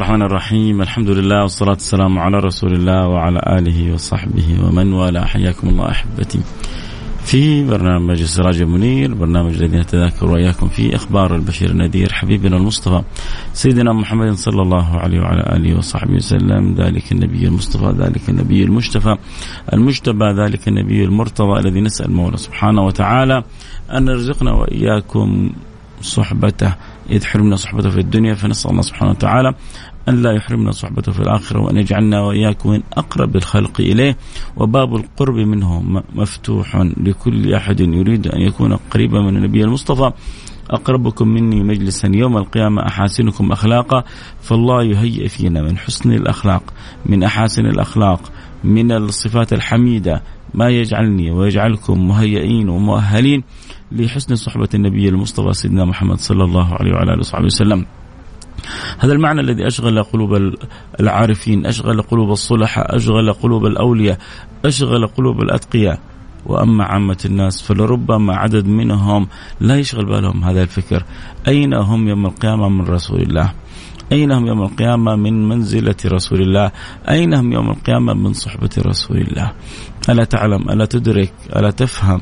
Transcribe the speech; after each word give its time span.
الرحمن 0.00 0.22
الرحيم. 0.22 0.82
الحمد 0.82 1.10
لله 1.10 1.42
والصلاة 1.42 1.70
والسلام 1.70 2.18
على 2.18 2.38
رسول 2.38 2.72
الله 2.72 3.08
وعلى 3.08 3.40
آله 3.58 3.92
وصحبه 3.94 4.56
ومن 4.64 4.92
والاه. 4.92 5.24
حياكم 5.24 5.68
الله 5.68 5.90
أحبتي. 5.90 6.40
في 7.24 7.64
برنامج 7.64 8.20
السراج 8.20 8.60
المنير 8.60 9.14
برنامج 9.14 9.54
الذي 9.54 9.76
نتذاكر 9.76 10.26
وإياكم 10.26 10.68
فيه 10.68 10.96
أخبار 10.96 11.36
البشير 11.36 11.70
النذير 11.70 12.12
حبيبنا 12.12 12.56
المصطفى 12.56 13.02
سيدنا 13.52 13.92
محمد 13.92 14.32
صلى 14.32 14.62
الله 14.62 14.98
عليه 14.98 15.20
وعلى 15.20 15.56
آله 15.56 15.78
وصحبه 15.78 16.14
وسلم 16.14 16.74
ذلك 16.74 17.12
النبي 17.12 17.46
المصطفى 17.46 17.94
ذلك 17.98 18.28
النبي 18.28 18.64
المجتبى 18.64 19.16
المجتبى 19.72 20.24
ذلك 20.24 20.68
النبي 20.68 21.04
المرتضى 21.04 21.60
الذي 21.60 21.80
نسأل 21.80 22.12
مولى 22.12 22.36
سبحانه 22.36 22.82
وتعالى 22.86 23.44
أن 23.92 24.08
يرزقنا 24.08 24.52
وإياكم 24.52 25.50
صحبته. 26.02 26.74
إذ 27.10 27.24
حرمنا 27.24 27.56
صحبته 27.56 27.90
في 27.90 28.00
الدنيا 28.00 28.34
فنسأل 28.34 28.70
الله 28.70 28.82
سبحانه 28.82 29.10
وتعالى 29.10 29.54
أن 30.08 30.22
لا 30.22 30.32
يحرمنا 30.32 30.70
صحبته 30.70 31.12
في 31.12 31.20
الآخرة 31.20 31.60
وأن 31.60 31.76
يجعلنا 31.76 32.20
وإياكم 32.20 32.70
من 32.70 32.82
أقرب 32.92 33.36
الخلق 33.36 33.80
إليه. 33.80 34.16
وباب 34.56 34.94
القرب 34.94 35.34
منه 35.34 35.82
مفتوح 36.14 36.76
لكل 36.76 37.54
أحد 37.54 37.80
يريد 37.80 38.26
أن 38.26 38.40
يكون 38.40 38.76
قريبا 38.76 39.20
من 39.20 39.36
النبي 39.36 39.64
المصطفى. 39.64 40.12
أقربكم 40.70 41.28
مني 41.28 41.62
مجلسا 41.62 42.08
يوم 42.14 42.36
القيامة 42.36 42.86
أحاسنكم 42.86 43.52
أخلاقا. 43.52 44.04
فالله 44.40 44.82
يهيئ 44.84 45.28
فينا 45.28 45.62
من 45.62 45.78
حسن 45.78 46.12
الأخلاق 46.12 46.62
من 47.06 47.22
أحاسن 47.22 47.66
الأخلاق 47.66 48.32
من 48.64 48.92
الصفات 48.92 49.52
الحميدة. 49.52 50.22
ما 50.54 50.68
يجعلني 50.68 51.30
ويجعلكم 51.30 52.08
مهيئين 52.08 52.68
ومؤهلين 52.68 53.42
لحسن 53.92 54.34
صحبة 54.34 54.68
النبي 54.74 55.08
المصطفى 55.08 55.52
سيدنا 55.52 55.84
محمد 55.84 56.18
صلى 56.18 56.44
الله 56.44 56.74
عليه 56.74 56.92
وعلى 56.92 57.12
آله 57.12 57.18
وصحبه 57.18 57.44
وسلم. 57.44 57.86
هذا 58.98 59.12
المعنى 59.12 59.40
الذي 59.40 59.66
أشغل 59.66 60.02
قلوب 60.02 60.54
العارفين 61.00 61.66
أشغل 61.66 62.02
قلوب 62.02 62.30
الصلحاء 62.30 62.96
أشغل 62.96 63.32
قلوب 63.32 63.66
الأولياء 63.66 64.18
أشغل 64.64 65.06
قلوب 65.06 65.40
الأتقياء. 65.42 66.00
وأما 66.46 66.84
عامة 66.84 67.18
الناس 67.24 67.62
فلربما 67.62 68.36
عدد 68.36 68.66
منهم 68.66 69.26
لا 69.60 69.76
يشغل 69.76 70.06
بالهم 70.06 70.44
هذا 70.44 70.62
الفكر. 70.62 71.04
أين 71.48 71.74
هم 71.74 72.08
يوم 72.08 72.26
القيامة 72.26 72.68
من 72.68 72.84
رسول 72.84 73.22
الله؟ 73.22 73.52
أين 74.12 74.32
هم 74.32 74.46
يوم 74.46 74.62
القيامة 74.62 75.16
من 75.16 75.48
منزلة 75.48 75.96
رسول 76.06 76.40
الله؟ 76.40 76.72
أين 77.08 77.34
هم 77.34 77.52
يوم 77.52 77.70
القيامة 77.70 78.14
من 78.14 78.32
صحبة 78.32 78.70
رسول 78.78 79.16
الله؟ 79.16 79.52
ألا 80.08 80.24
تعلم 80.24 80.70
ألا 80.70 80.84
تدرك 80.84 81.32
ألا 81.56 81.70
تفهم 81.70 82.20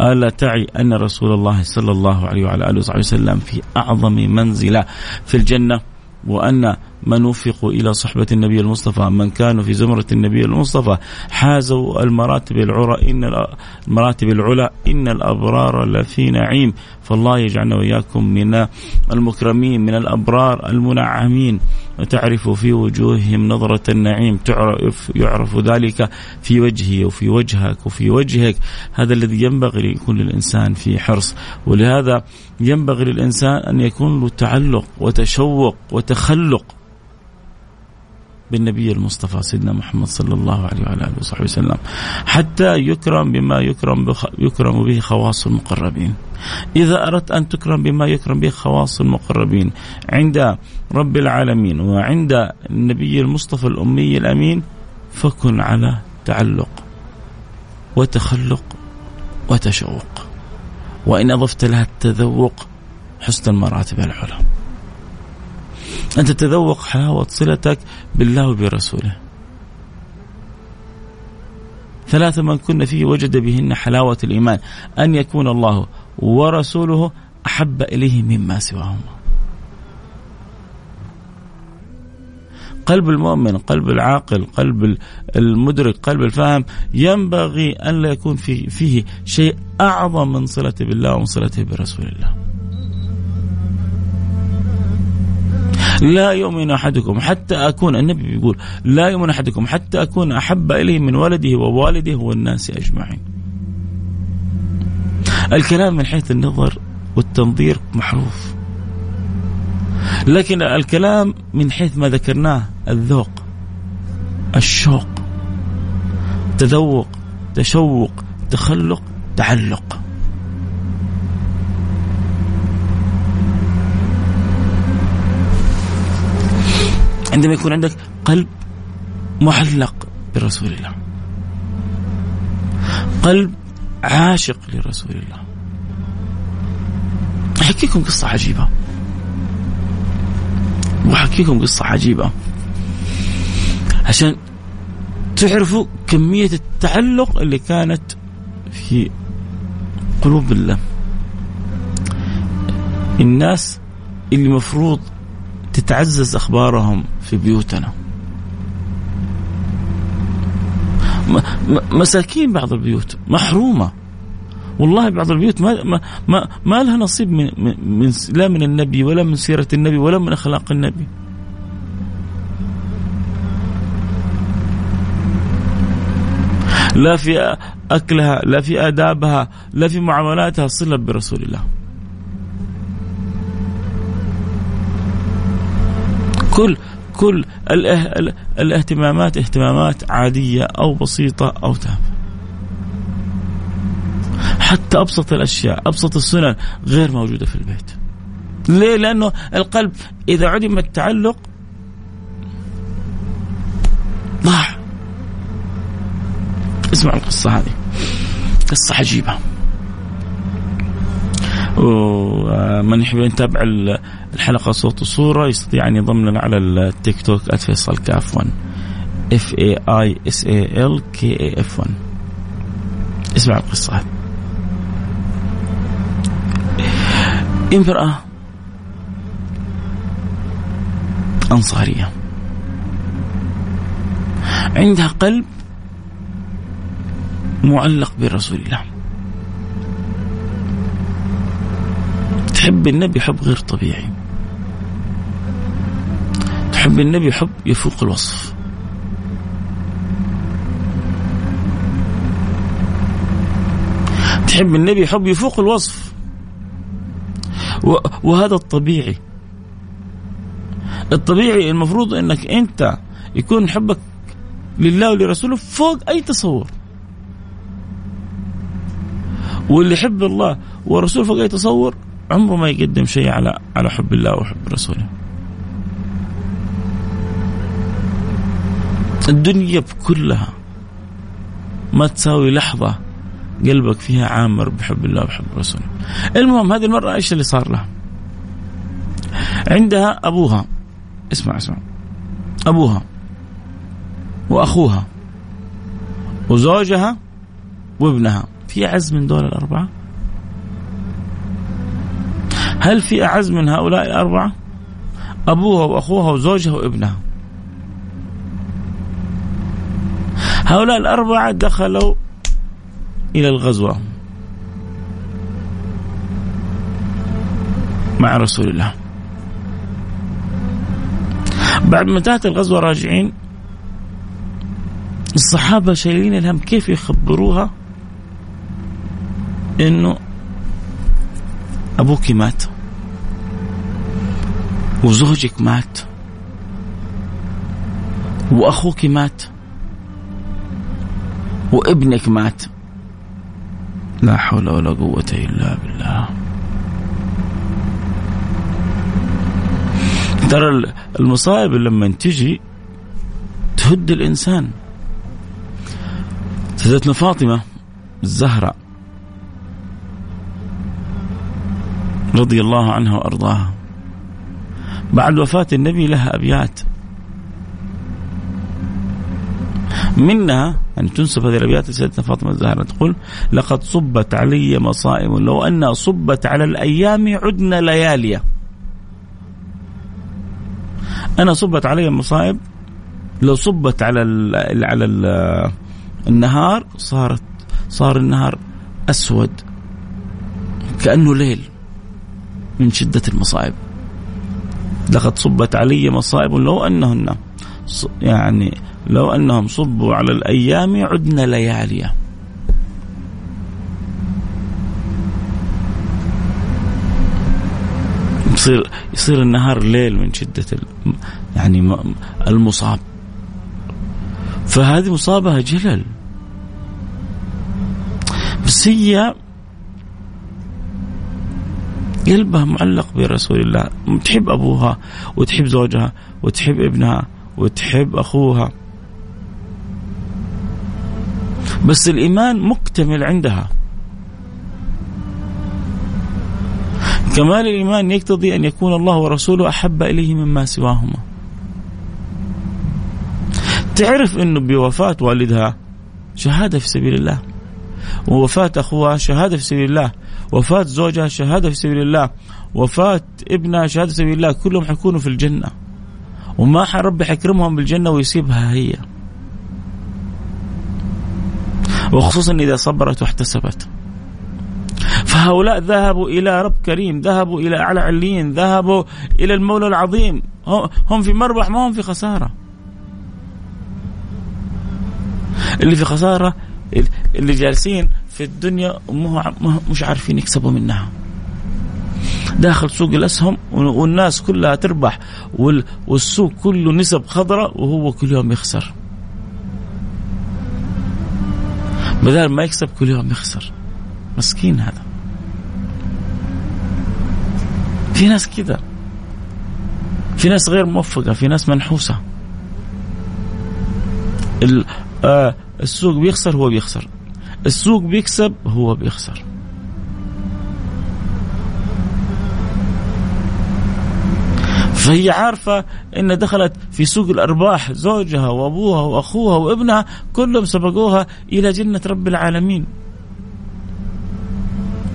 ألا 0.00 0.28
تعي 0.28 0.66
أن 0.80 0.92
رسول 0.92 1.32
الله 1.32 1.62
صلى 1.62 1.92
الله 1.92 2.26
عليه 2.26 2.44
وعلى 2.44 2.70
آله 2.70 2.78
وصحبه 2.78 2.98
وسلم 2.98 3.38
في 3.38 3.62
أعظم 3.76 4.12
منزلة 4.12 4.84
في 5.26 5.36
الجنة 5.36 5.80
وأن 6.26 6.76
من 7.06 7.24
وفقوا 7.24 7.72
إلى 7.72 7.94
صحبة 7.94 8.26
النبي 8.32 8.60
المصطفى 8.60 9.00
من 9.10 9.30
كانوا 9.30 9.62
في 9.62 9.72
زمرة 9.72 10.06
النبي 10.12 10.44
المصطفى 10.44 10.96
حازوا 11.30 12.02
المراتب 12.02 12.56
العرى 12.56 13.10
إن 13.10 13.46
المراتب 13.88 14.28
العلى 14.28 14.70
إن 14.86 15.08
الأبرار 15.08 15.84
لفي 15.84 16.30
نعيم. 16.30 16.72
فالله 17.02 17.38
يجعلنا 17.38 17.76
وإياكم 17.76 18.24
من 18.24 18.66
المكرمين 19.12 19.80
من 19.80 19.94
الأبرار 19.94 20.68
المنعمين. 20.68 21.60
وتعرف 21.98 22.48
في 22.48 22.72
وجوههم 22.72 23.48
نظرة 23.48 23.90
النعيم 23.90 24.36
تعرف 24.36 25.12
يعرف 25.14 25.56
ذلك 25.58 26.10
في 26.42 26.60
وجهي 26.60 27.04
وفي 27.04 27.28
وجهك 27.28 27.86
وفي 27.86 28.10
وجهك. 28.10 28.56
هذا 28.92 29.12
الذي 29.12 29.42
ينبغي 29.42 29.92
لكل 29.92 30.20
الإنسان 30.20 30.74
في 30.74 30.98
حرص. 30.98 31.36
ولهذا 31.66 32.24
ينبغي 32.60 33.04
للإنسان 33.04 33.56
أن 33.56 33.80
يكون 33.80 34.20
له 34.20 34.28
تعلق 34.28 34.84
وتشوق 35.00 35.76
وتخلق 35.92 36.64
بالنبي 38.50 38.92
المصطفى 38.92 39.42
سيدنا 39.42 39.72
محمد 39.72 40.06
صلى 40.06 40.34
الله 40.34 40.66
عليه 40.66 40.82
وعلى 40.82 41.04
آله 41.04 41.18
وصحبه 41.18 41.44
وسلم 41.44 41.76
حتى 42.26 42.76
يكرم 42.76 43.32
بما 43.32 43.60
يكرم 43.60 44.04
بخ 44.04 44.26
يكرم 44.38 44.84
به 44.84 45.00
خواص 45.00 45.46
المقربين. 45.46 46.14
إذا 46.76 47.08
أردت 47.08 47.30
أن 47.30 47.48
تكرم 47.48 47.82
بما 47.82 48.06
يكرم 48.06 48.40
به 48.40 48.50
خواص 48.50 49.00
المقربين 49.00 49.70
عند 50.08 50.56
رب 50.92 51.16
العالمين 51.16 51.80
وعند 51.80 52.50
النبي 52.70 53.20
المصطفى 53.20 53.66
الأمي 53.66 54.18
الأمين 54.18 54.62
فكن 55.12 55.60
على 55.60 55.98
تعلق 56.24 56.68
وتخلق 57.96 58.62
وتشوق. 59.48 60.26
وإن 61.06 61.30
أضفت 61.30 61.64
لها 61.64 61.82
التذوق 61.82 62.66
حسن 63.20 63.50
المراتب 63.50 64.00
العلى. 64.00 64.38
أن 66.18 66.24
تتذوق 66.24 66.82
حلاوة 66.82 67.26
صلتك 67.28 67.78
بالله 68.14 68.48
وبرسوله. 68.48 69.16
ثلاث 72.08 72.38
من 72.38 72.58
كن 72.58 72.84
فيه 72.84 73.04
وجد 73.04 73.36
بهن 73.36 73.74
حلاوة 73.74 74.18
الإيمان. 74.24 74.58
أن 74.98 75.14
يكون 75.14 75.48
الله 75.48 75.86
ورسوله 76.18 77.10
أحب 77.46 77.82
إليه 77.82 78.22
مما 78.22 78.58
سواهما. 78.58 79.16
قلب 82.86 83.08
المؤمن 83.10 83.58
قلب 83.58 83.90
العاقل 83.90 84.44
قلب 84.44 84.96
المدرك 85.36 85.96
قلب 85.96 86.22
الفاهم 86.22 86.64
ينبغي 86.94 87.72
أن 87.72 88.02
لا 88.02 88.10
يكون 88.10 88.36
فيه, 88.36 88.68
فيه 88.68 89.04
شيء 89.24 89.56
أعظم 89.80 90.32
من 90.32 90.46
صلته 90.46 90.84
بالله 90.84 91.14
ومن 91.14 91.24
صلته 91.24 91.62
برسول 91.62 92.06
الله. 92.06 92.45
لا 96.02 96.30
يؤمن 96.30 96.70
أحدكم 96.70 97.20
حتى 97.20 97.54
أكون 97.54 97.96
النبي 97.96 98.22
بيقول 98.22 98.56
لا 98.84 99.08
يؤمن 99.08 99.30
أحدكم 99.30 99.66
حتى 99.66 100.02
أكون 100.02 100.32
أحب 100.32 100.72
إليه 100.72 100.98
من 100.98 101.14
ولده 101.14 101.56
ووالده 101.58 102.16
والناس 102.16 102.70
أجمعين. 102.70 103.20
الكلام 105.52 105.96
من 105.96 106.06
حيث 106.06 106.30
النظر 106.30 106.78
والتنظير 107.16 107.78
معروف. 107.94 108.54
لكن 110.26 110.62
الكلام 110.62 111.34
من 111.54 111.70
حيث 111.70 111.98
ما 111.98 112.08
ذكرناه 112.08 112.62
الذوق 112.88 113.30
الشوق 114.56 115.06
تذوق 116.58 117.08
تشوق 117.54 118.10
تخلق 118.50 119.02
تعلق 119.36 120.00
عندما 127.36 127.54
يكون 127.54 127.72
عندك 127.72 127.96
قلب 128.24 128.46
معلق 129.40 130.08
برسول 130.34 130.72
الله. 130.72 130.92
قلب 133.22 133.54
عاشق 134.04 134.58
لرسول 134.74 135.10
الله. 135.10 135.42
بحكيكم 137.60 138.00
قصة 138.00 138.28
عجيبة. 138.28 138.68
بحكيكم 141.04 141.60
قصة 141.60 141.86
عجيبة. 141.86 142.30
عشان 144.04 144.36
تعرفوا 145.36 145.86
كمية 146.06 146.50
التعلق 146.52 147.38
اللي 147.38 147.58
كانت 147.58 148.02
في 148.70 149.10
قلوب 150.22 150.52
الله. 150.52 150.78
الناس 153.20 153.80
اللي 154.32 154.48
مفروض 154.48 155.00
تتعزز 155.76 156.36
أخبارهم 156.36 157.04
في 157.20 157.36
بيوتنا. 157.36 157.92
مساكين 161.92 162.52
بعض 162.52 162.72
البيوت 162.72 163.18
محرومة. 163.28 163.92
والله 164.78 165.08
بعض 165.08 165.30
البيوت 165.30 165.60
ما 165.60 165.84
ما 165.84 166.00
ما, 166.28 166.48
ما 166.64 166.82
لها 166.82 166.96
نصيب 166.96 167.30
من, 167.30 167.50
من 168.00 168.12
لا 168.32 168.48
من 168.48 168.62
النبي 168.62 169.04
ولا 169.04 169.22
من 169.22 169.36
سيرة 169.36 169.68
النبي 169.72 169.96
ولا 169.96 170.18
من 170.18 170.32
أخلاق 170.32 170.72
النبي. 170.72 171.06
لا 176.94 177.16
في 177.16 177.56
أكلها 177.90 178.40
لا 178.44 178.60
في 178.60 178.88
آدابها 178.88 179.48
لا 179.72 179.88
في 179.88 180.00
معاملاتها 180.00 180.66
صلة 180.66 180.96
برسول 180.96 181.42
الله. 181.42 181.60
كل 186.56 186.76
كل 187.16 187.44
الاهتمامات 188.58 189.36
اهتمامات 189.36 190.10
عادية 190.10 190.62
أو 190.62 190.94
بسيطة 190.94 191.54
أو 191.64 191.74
تافهة 191.74 192.16
حتى 194.60 195.00
أبسط 195.00 195.32
الأشياء 195.32 195.82
أبسط 195.86 196.16
السنن 196.16 196.54
غير 196.86 197.12
موجودة 197.12 197.46
في 197.46 197.56
البيت. 197.56 197.90
ليه؟ 198.68 198.96
لأنه 198.96 199.32
القلب 199.54 199.92
إذا 200.28 200.48
عدم 200.48 200.78
التعلق 200.78 201.36
ضاع. 204.44 204.76
اسمع 206.92 207.14
القصة 207.14 207.50
هذه. 207.50 207.72
قصة 208.70 208.94
عجيبة. 208.94 209.38
ومن 211.76 213.00
يحب 213.00 213.18
يتابع 213.18 213.60
الحلقة 214.34 214.72
صوت 214.72 215.02
وصورة 215.02 215.48
يستطيع 215.48 215.88
أن 215.88 215.96
ينضم 215.96 216.28
لنا 216.28 216.40
على 216.40 216.56
التيك 216.56 217.22
توك 217.22 217.54
@فيصل 217.54 217.96
كاف 217.96 218.36
1 218.36 218.50
F 219.32 219.54
A 219.58 219.78
I 219.88 220.16
S 220.28 220.46
A 220.46 220.86
L 220.86 221.02
K 221.12 221.40
A 221.40 221.60
F 221.60 221.80
1 221.80 221.90
اسمع 223.36 223.56
القصة. 223.56 223.94
هذه 223.94 224.04
امرأة 227.76 228.18
أنصارية. 231.52 232.10
عندها 234.76 235.06
قلب 235.06 235.44
معلق 237.64 238.12
برسول 238.20 238.60
الله. 238.60 238.95
تحب 242.56 242.88
النبي 242.88 243.20
حب 243.20 243.42
غير 243.42 243.56
طبيعي. 243.56 244.08
تحب 246.72 247.00
النبي 247.00 247.32
حب 247.32 247.50
يفوق 247.66 248.02
الوصف. 248.02 248.54
تحب 254.48 254.74
النبي 254.74 255.06
حب 255.06 255.26
يفوق 255.26 255.60
الوصف. 255.60 256.12
وهذا 258.22 258.54
الطبيعي. 258.54 259.16
الطبيعي 261.12 261.70
المفروض 261.70 262.14
إنك 262.14 262.46
أنت 262.46 262.98
يكون 263.34 263.68
حبك 263.68 263.98
لله 264.78 265.10
ولرسوله 265.10 265.56
فوق 265.56 265.98
أي 266.08 266.22
تصور. 266.22 266.66
واللي 269.68 269.94
يحب 269.94 270.22
الله 270.22 270.58
ورسوله 270.86 271.26
فوق 271.26 271.38
أي 271.38 271.48
تصور 271.48 271.94
عمره 272.30 272.56
ما 272.56 272.68
يقدم 272.68 273.04
شيء 273.04 273.28
على 273.28 273.58
على 273.76 273.90
حب 273.90 274.12
الله 274.12 274.36
وحب 274.36 274.56
رسوله. 274.72 275.06
الدنيا 279.28 279.80
بكلها 279.80 280.48
ما 281.92 282.06
تساوي 282.06 282.50
لحظة 282.50 282.98
قلبك 283.64 284.00
فيها 284.00 284.26
عامر 284.26 284.68
بحب 284.68 285.04
الله 285.04 285.22
وبحب 285.22 285.44
رسوله. 285.58 285.84
المهم 286.36 286.72
هذه 286.72 286.84
المرأة 286.84 287.14
إيش 287.14 287.32
اللي 287.32 287.44
صار 287.44 287.70
لها 287.70 287.86
عندها 289.70 290.20
أبوها. 290.24 290.64
اسمع 291.32 291.56
اسمع. 291.56 291.76
أبوها 292.66 293.02
وأخوها 294.50 295.06
وزوجها 296.48 297.16
وابنها. 298.00 298.44
في 298.68 298.86
أعز 298.86 299.12
من 299.12 299.26
دول 299.26 299.44
الأربعة؟ 299.44 299.88
هل 302.86 303.00
في 303.00 303.24
أعز 303.24 303.50
من 303.50 303.68
هؤلاء 303.68 304.06
الأربعة؟ 304.06 304.52
أبوها 305.48 305.84
وأخوها 305.84 306.32
وزوجها 306.32 306.72
وابنها. 306.72 307.16
هؤلاء 310.66 310.96
الأربعة 310.96 311.52
دخلوا 311.52 312.14
إلى 313.36 313.48
الغزوة 313.48 314.00
مع 318.20 318.36
رسول 318.36 318.68
الله. 318.68 318.94
بعد 321.84 322.06
ما 322.06 322.18
انتهت 322.18 322.46
الغزوة 322.46 322.80
راجعين 322.80 323.32
الصحابة 325.34 325.94
شايلين 325.94 326.34
الهم 326.34 326.58
كيف 326.58 326.88
يخبروها؟ 326.88 327.70
إنه 329.80 330.18
أبوك 331.98 332.30
مات. 332.30 332.75
وزوجك 335.04 335.60
مات. 335.60 335.98
وأخوك 338.52 339.04
مات. 339.04 339.42
وابنك 341.72 342.28
مات. 342.28 342.62
لا 344.22 344.36
حول 344.36 344.68
ولا 344.68 344.90
قوة 344.90 345.24
إلا 345.32 345.76
بالله. 345.82 346.28
ترى 350.50 350.92
المصائب 351.20 351.72
لما 351.72 352.08
تجي 352.08 352.60
تهد 353.76 354.10
الإنسان. 354.10 354.70
سيدتنا 356.76 357.12
فاطمة 357.12 357.60
الزهراء 358.22 358.76
رضي 362.34 362.60
الله 362.60 362.92
عنها 362.92 363.18
وأرضاها. 363.18 363.75
بعد 365.16 365.38
وفاة 365.38 365.66
النبي 365.72 366.06
لها 366.06 366.36
أبيات. 366.36 366.80
منها 370.16 370.76
أن 370.98 371.12
تنسب 371.12 371.46
هذه 371.46 371.56
الأبيات 371.56 371.90
لسيدتنا 371.90 372.24
فاطمة 372.24 372.50
الزهراء 372.50 372.84
تقول 372.84 373.16
لقد 373.52 373.82
صبت 373.82 374.34
علي 374.34 374.78
مصائب 374.78 375.32
لو 375.32 375.64
أنها 375.64 375.92
صبت 375.92 376.46
على 376.46 376.64
الأيام 376.64 377.38
عدنا 377.42 377.80
لياليا 377.80 378.42
أنا 381.38 381.54
صبت 381.54 381.86
علي 381.86 382.10
مصائب 382.10 382.58
لو 383.42 383.54
صبت 383.54 384.02
على 384.02 384.22
ال 384.22 384.84
على 384.84 385.04
ال 385.04 385.70
النهار 386.28 386.86
صارت 386.96 387.42
صار 387.88 388.16
النهار 388.16 388.58
أسود 389.10 389.50
كأنه 391.04 391.34
ليل 391.34 391.60
من 392.80 392.90
شدة 392.90 393.22
المصائب. 393.28 393.74
لقد 395.10 395.38
صبت 395.38 395.76
علي 395.76 396.10
مصائب 396.10 396.54
لو 396.54 396.86
أنهن 396.86 397.36
يعني 398.22 398.78
لو 399.06 399.32
أنهم 399.32 399.68
صبوا 399.68 400.14
على 400.14 400.32
الأيام 400.32 401.04
عدنا 401.04 401.46
لياليا 401.46 402.12
يصير 408.66 408.90
يصير 409.14 409.42
النهار 409.42 409.82
ليل 409.82 410.18
من 410.18 410.32
شدة 410.32 410.64
يعني 411.56 411.96
المصاب. 412.46 412.98
فهذه 414.66 415.12
مصابة 415.12 415.60
جلل. 415.60 416.04
بس 418.66 418.88
هي 418.88 419.34
قلبها 422.26 422.64
معلق 422.64 423.06
برسول 423.14 423.60
الله. 423.60 423.90
تحب 424.24 424.48
أبوها 424.48 424.98
وتحب 425.36 425.66
زوجها 425.66 426.12
وتحب 426.42 426.80
ابنها 426.80 427.26
وتحب 427.56 428.16
أخوها. 428.16 428.72
بس 431.86 432.08
الإيمان 432.08 432.60
مكتمل 432.60 433.24
عندها. 433.24 433.68
كمال 437.36 437.66
الإيمان 437.66 438.10
يقتضي 438.10 438.56
أن 438.56 438.64
يكون 438.64 438.94
الله 438.94 439.16
ورسوله 439.16 439.68
أحب 439.68 440.02
إليه 440.02 440.34
مما 440.34 440.64
سواهما. 440.64 441.16
تعرف 443.96 444.38
أنه 444.38 444.60
بوفاة 444.60 445.16
والدها 445.20 445.76
شهادة 446.34 446.78
في 446.78 446.88
سبيل 446.88 447.14
الله. 447.14 447.38
ووفاة 448.28 448.72
أخوها 448.76 449.16
شهادة 449.16 449.56
في 449.56 449.64
سبيل 449.64 449.84
الله. 449.84 450.12
وفاة 450.52 450.82
زوجها 450.82 451.28
شهادة 451.28 451.68
في 451.68 451.74
سبيل 451.74 451.98
الله 451.98 452.30
وفاة 452.74 453.20
ابنها 453.50 453.86
شهادة 453.86 454.10
في 454.10 454.16
سبيل 454.16 454.32
الله 454.32 454.52
كلهم 454.52 454.84
حيكونوا 454.84 455.20
في 455.20 455.26
الجنة. 455.26 455.68
وما 456.58 456.86
ربي 456.94 457.24
حيكرمهم 457.24 457.76
بالجنة 457.76 458.10
ويسيبها 458.10 458.72
هي. 458.72 458.94
وخصوصا 462.12 462.52
إذا 462.54 462.76
صبرت 462.76 463.22
واحتسبت. 463.22 463.88
فهؤلاء 465.24 465.78
ذهبوا 465.78 466.28
إلى 466.28 466.62
رب 466.62 466.74
كريم 466.86 467.20
ذهبوا 467.20 467.60
إلى 467.60 467.80
أعلى 467.80 468.00
عليين 468.00 468.52
ذهبوا 468.52 469.04
إلى 469.40 469.54
المولى 469.54 469.86
العظيم. 469.86 470.42
هم 471.10 471.22
في 471.22 471.32
مربح 471.32 471.70
ما 471.70 471.88
هم 471.88 471.92
في 471.92 472.02
خسارة. 472.02 472.50
اللي 475.82 475.96
في 475.96 476.04
خسارة 476.04 476.54
اللي 477.34 477.54
جالسين 477.54 478.08
في 478.36 478.44
الدنيا 478.44 478.98
مش 479.90 480.02
عارفين 480.02 480.38
يكسبوا 480.38 480.70
منها. 480.70 481.08
داخل 482.58 482.90
سوق 482.90 483.10
الأسهم 483.10 483.56
والناس 483.72 484.42
كلها 484.42 484.74
تربح 484.74 485.18
والسوق 486.06 486.52
كله 486.52 486.92
نسب 486.92 487.26
خضراء 487.26 487.80
وهو 487.80 488.12
كل 488.12 488.32
يوم 488.32 488.52
يخسر. 488.52 488.92
بدل 492.22 492.46
ما 492.48 492.64
يكسب 492.64 492.88
كل 492.98 493.08
يوم 493.08 493.30
يخسر. 493.30 493.72
مسكين 494.38 494.80
هذا. 494.80 495.02
في 498.14 498.28
ناس 498.28 498.48
كذا 498.48 498.80
في 500.36 500.48
ناس 500.48 500.68
غير 500.68 500.86
موفقة 500.86 501.32
في 501.32 501.48
ناس 501.48 501.68
منحوسة. 501.68 502.20
آه 505.24 505.54
السوق 505.82 506.16
بيخسر 506.16 506.56
هو 506.56 506.68
بيخسر. 506.68 507.08
السوق 507.66 508.02
بيكسب 508.02 508.54
هو 508.66 508.94
بيخسر. 508.94 509.44
فهي 514.94 515.30
عارفة 515.30 515.84
إن 516.16 516.38
دخلت 516.38 516.72
في 516.92 517.04
سوق 517.04 517.30
الأرباح 517.30 517.92
زوجها 517.92 518.48
وأبوها 518.48 519.00
وأخوها 519.00 519.56
وابنها 519.56 520.04
كلهم 520.32 520.64
سبقوها 520.64 521.26
إلى 521.52 521.72
جنة 521.72 522.00
رب 522.06 522.28
العالمين. 522.28 522.86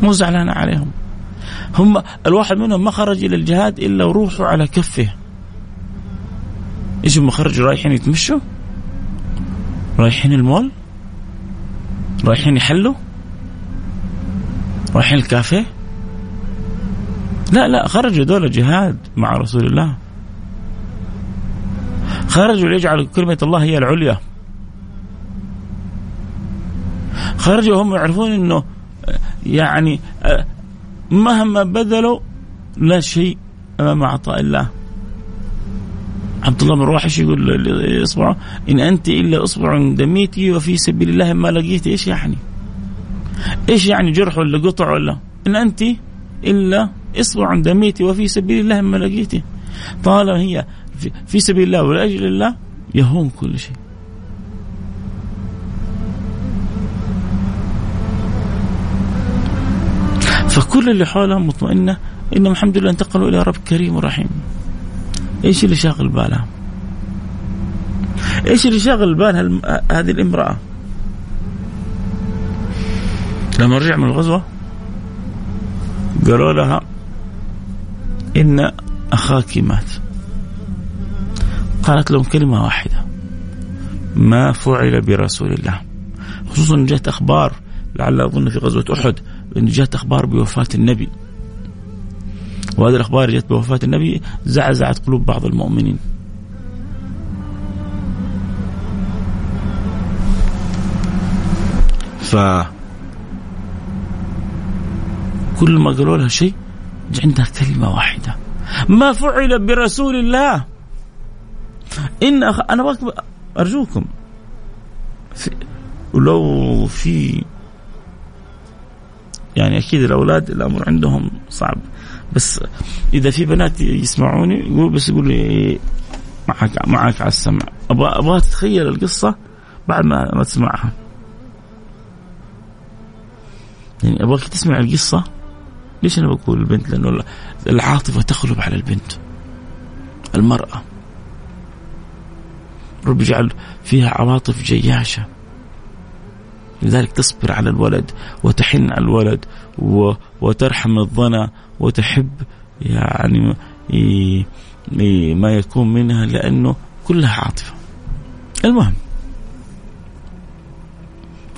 مو 0.03 0.11
زعلانة 0.11 0.51
عليهم. 0.51 0.91
هم 1.75 2.01
الواحد 2.25 2.57
منهم 2.57 2.83
ما 2.83 2.91
خرج 2.91 3.23
إلى 3.23 3.35
الجهاد 3.35 3.79
إلا 3.79 4.05
وروحه 4.05 4.45
على 4.45 4.67
كفه. 4.67 5.13
هم 7.17 7.29
خرجوا 7.29 7.67
رايحين 7.67 7.91
يتمشوا؟ 7.91 8.39
رايحين 9.99 10.33
المول؟ 10.33 10.71
رايحين 12.25 12.57
يحلوا؟ 12.57 12.93
رايحين 14.95 15.17
الكافيه؟ 15.17 15.65
لا 17.51 17.67
لا 17.67 17.87
خرجوا 17.87 18.25
دول 18.25 18.51
جهاد 18.51 18.97
مع 19.17 19.37
رسول 19.37 19.65
الله. 19.65 19.95
خرجوا 22.27 22.69
ليجعلوا 22.69 23.05
كلمة 23.05 23.37
الله 23.43 23.63
هي 23.63 23.77
العليا. 23.77 24.17
خرجوا 27.37 27.81
هم 27.81 27.95
يعرفون 27.95 28.31
إنه 28.31 28.63
يعني 29.45 29.99
مهما 31.11 31.63
بذلوا 31.63 32.19
لا 32.77 32.99
شيء 32.99 33.37
أمام 33.79 34.03
عطاء 34.03 34.39
الله. 34.39 34.69
عبد 36.43 36.61
الله 36.63 36.75
بن 36.75 36.99
يقول 37.19 37.63
لاصبعه 37.99 38.37
إن 38.69 38.79
أنت 38.79 39.09
إلا 39.09 39.43
أصبع 39.43 39.93
دميتي 39.93 40.51
وفي 40.51 40.77
سبيل 40.77 41.09
الله 41.09 41.33
ما 41.33 41.47
لقيت 41.47 41.87
إيش 41.87 42.07
يعني؟ 42.07 42.37
إيش 43.69 43.87
يعني 43.87 44.11
جرح 44.11 44.37
ولا 44.37 44.57
قطع 44.57 44.91
ولا؟ 44.91 45.17
إن 45.47 45.55
أنت 45.55 45.83
إلا 46.43 46.89
أصبع 47.19 47.55
دميتي 47.55 48.03
وفي 48.03 48.27
سبيل 48.27 48.59
الله 48.59 48.81
ما 48.81 48.97
لقيتي 48.97 49.43
طالما 50.03 50.39
هي 50.39 50.65
في 51.27 51.39
سبيل 51.39 51.63
الله 51.63 51.83
ولأجل 51.83 52.25
الله 52.25 52.55
يهون 52.95 53.29
كل 53.29 53.59
شيء 53.59 53.75
فكل 60.49 60.89
اللي 60.89 61.05
حولها 61.05 61.39
مطمئنة 61.39 61.97
إنهم 62.37 62.51
الحمد 62.51 62.77
لله 62.77 62.89
انتقلوا 62.89 63.29
إلى 63.29 63.43
رب 63.43 63.57
كريم 63.57 63.95
ورحيم 63.95 64.29
إيش 65.45 65.63
اللي 65.63 65.75
شاغل 65.75 66.09
بالها 66.09 66.47
إيش 68.47 68.67
اللي 68.67 68.79
شاغل 68.79 69.15
بال 69.15 69.61
هذه 69.91 70.11
الامرأة؟ 70.11 70.57
لما 73.59 73.77
رجع 73.77 73.95
من 73.97 74.03
الغزوة 74.03 74.43
قالوا 76.25 76.53
لها 76.53 76.81
إن 78.37 78.71
أخاك 79.13 79.57
مات. 79.57 79.91
قالت 81.83 82.11
لهم 82.11 82.23
كلمة 82.23 82.63
واحدة 82.63 83.05
ما 84.15 84.51
فعل 84.51 85.01
برسول 85.01 85.53
الله. 85.53 85.81
خصوصا 86.49 86.85
جاءت 86.85 87.07
أخبار 87.07 87.53
لعل 87.95 88.21
أظن 88.21 88.49
في 88.49 88.59
غزوة 88.59 88.85
أحد 88.93 89.15
أن 89.57 89.65
جاءت 89.65 89.95
أخبار 89.95 90.25
بوفاة 90.25 90.67
النبي. 90.75 91.09
وهذه 92.81 92.95
الأخبار 92.95 93.29
جاءت 93.31 93.49
بوفاة 93.49 93.79
النبي 93.83 94.21
زعزعت 94.45 95.05
قلوب 95.05 95.25
بعض 95.25 95.45
المؤمنين. 95.45 95.97
ف 102.21 102.35
كل 105.59 105.79
ما 105.79 105.91
قالوا 105.91 106.17
لها 106.17 106.27
شيء 106.27 106.53
عندها 107.23 107.45
كلمة 107.59 107.95
واحدة. 107.95 108.35
ما 108.89 109.13
فعل 109.13 109.65
برسول 109.65 110.15
الله. 110.15 110.65
إن 112.23 112.43
أخ... 112.43 112.59
أنا 112.69 112.83
وقت 112.83 112.99
أرجوكم. 113.59 114.05
في... 115.35 115.51
ولو 116.13 116.87
في 116.87 117.43
يعني 119.55 119.77
أكيد 119.77 120.01
الأولاد 120.01 120.49
الأمر 120.49 120.83
عندهم 120.87 121.31
صعب. 121.49 121.77
بس 122.33 122.63
إذا 123.13 123.29
في 123.29 123.45
بنات 123.45 123.81
يسمعوني 123.81 124.59
يقول 124.59 124.93
بس 124.93 125.09
يقول 125.09 125.27
لي 125.27 125.79
معك 126.47 126.87
معك 126.87 127.21
على 127.21 127.27
السمع. 127.27 127.65
أبغى 127.89 128.09
أبغى 128.09 128.41
تتخيل 128.41 128.87
القصة 128.87 129.35
بعد 129.87 130.05
ما 130.05 130.35
ما 130.35 130.43
تسمعها. 130.43 130.91
يعني 134.03 134.23
أبغاك 134.23 134.47
تسمع 134.47 134.79
القصة؟ 134.79 135.23
ليش 136.03 136.19
أنا 136.19 136.27
بقول 136.27 136.59
البنت؟ 136.59 136.89
لأنه 136.89 137.23
العاطفة 137.67 138.21
تغلب 138.21 138.61
على 138.61 138.75
البنت. 138.75 139.11
المرأة. 140.35 140.81
رب 143.05 143.21
يجعل 143.21 143.51
فيها 143.83 144.09
عواطف 144.09 144.63
جياشة. 144.63 145.25
لذلك 146.81 147.11
تصبر 147.11 147.51
على 147.51 147.69
الولد 147.69 148.11
وتحن 148.43 148.91
على 148.91 149.01
الولد 149.01 149.45
وترحم 150.41 150.99
الظنا 150.99 151.51
وتحب 151.81 152.29
يعني 152.81 153.55
ما 155.35 155.51
يكون 155.53 155.93
منها 155.93 156.25
لأنه 156.25 156.75
كلها 157.07 157.41
عاطفة. 157.41 157.73
المهم. 158.65 158.93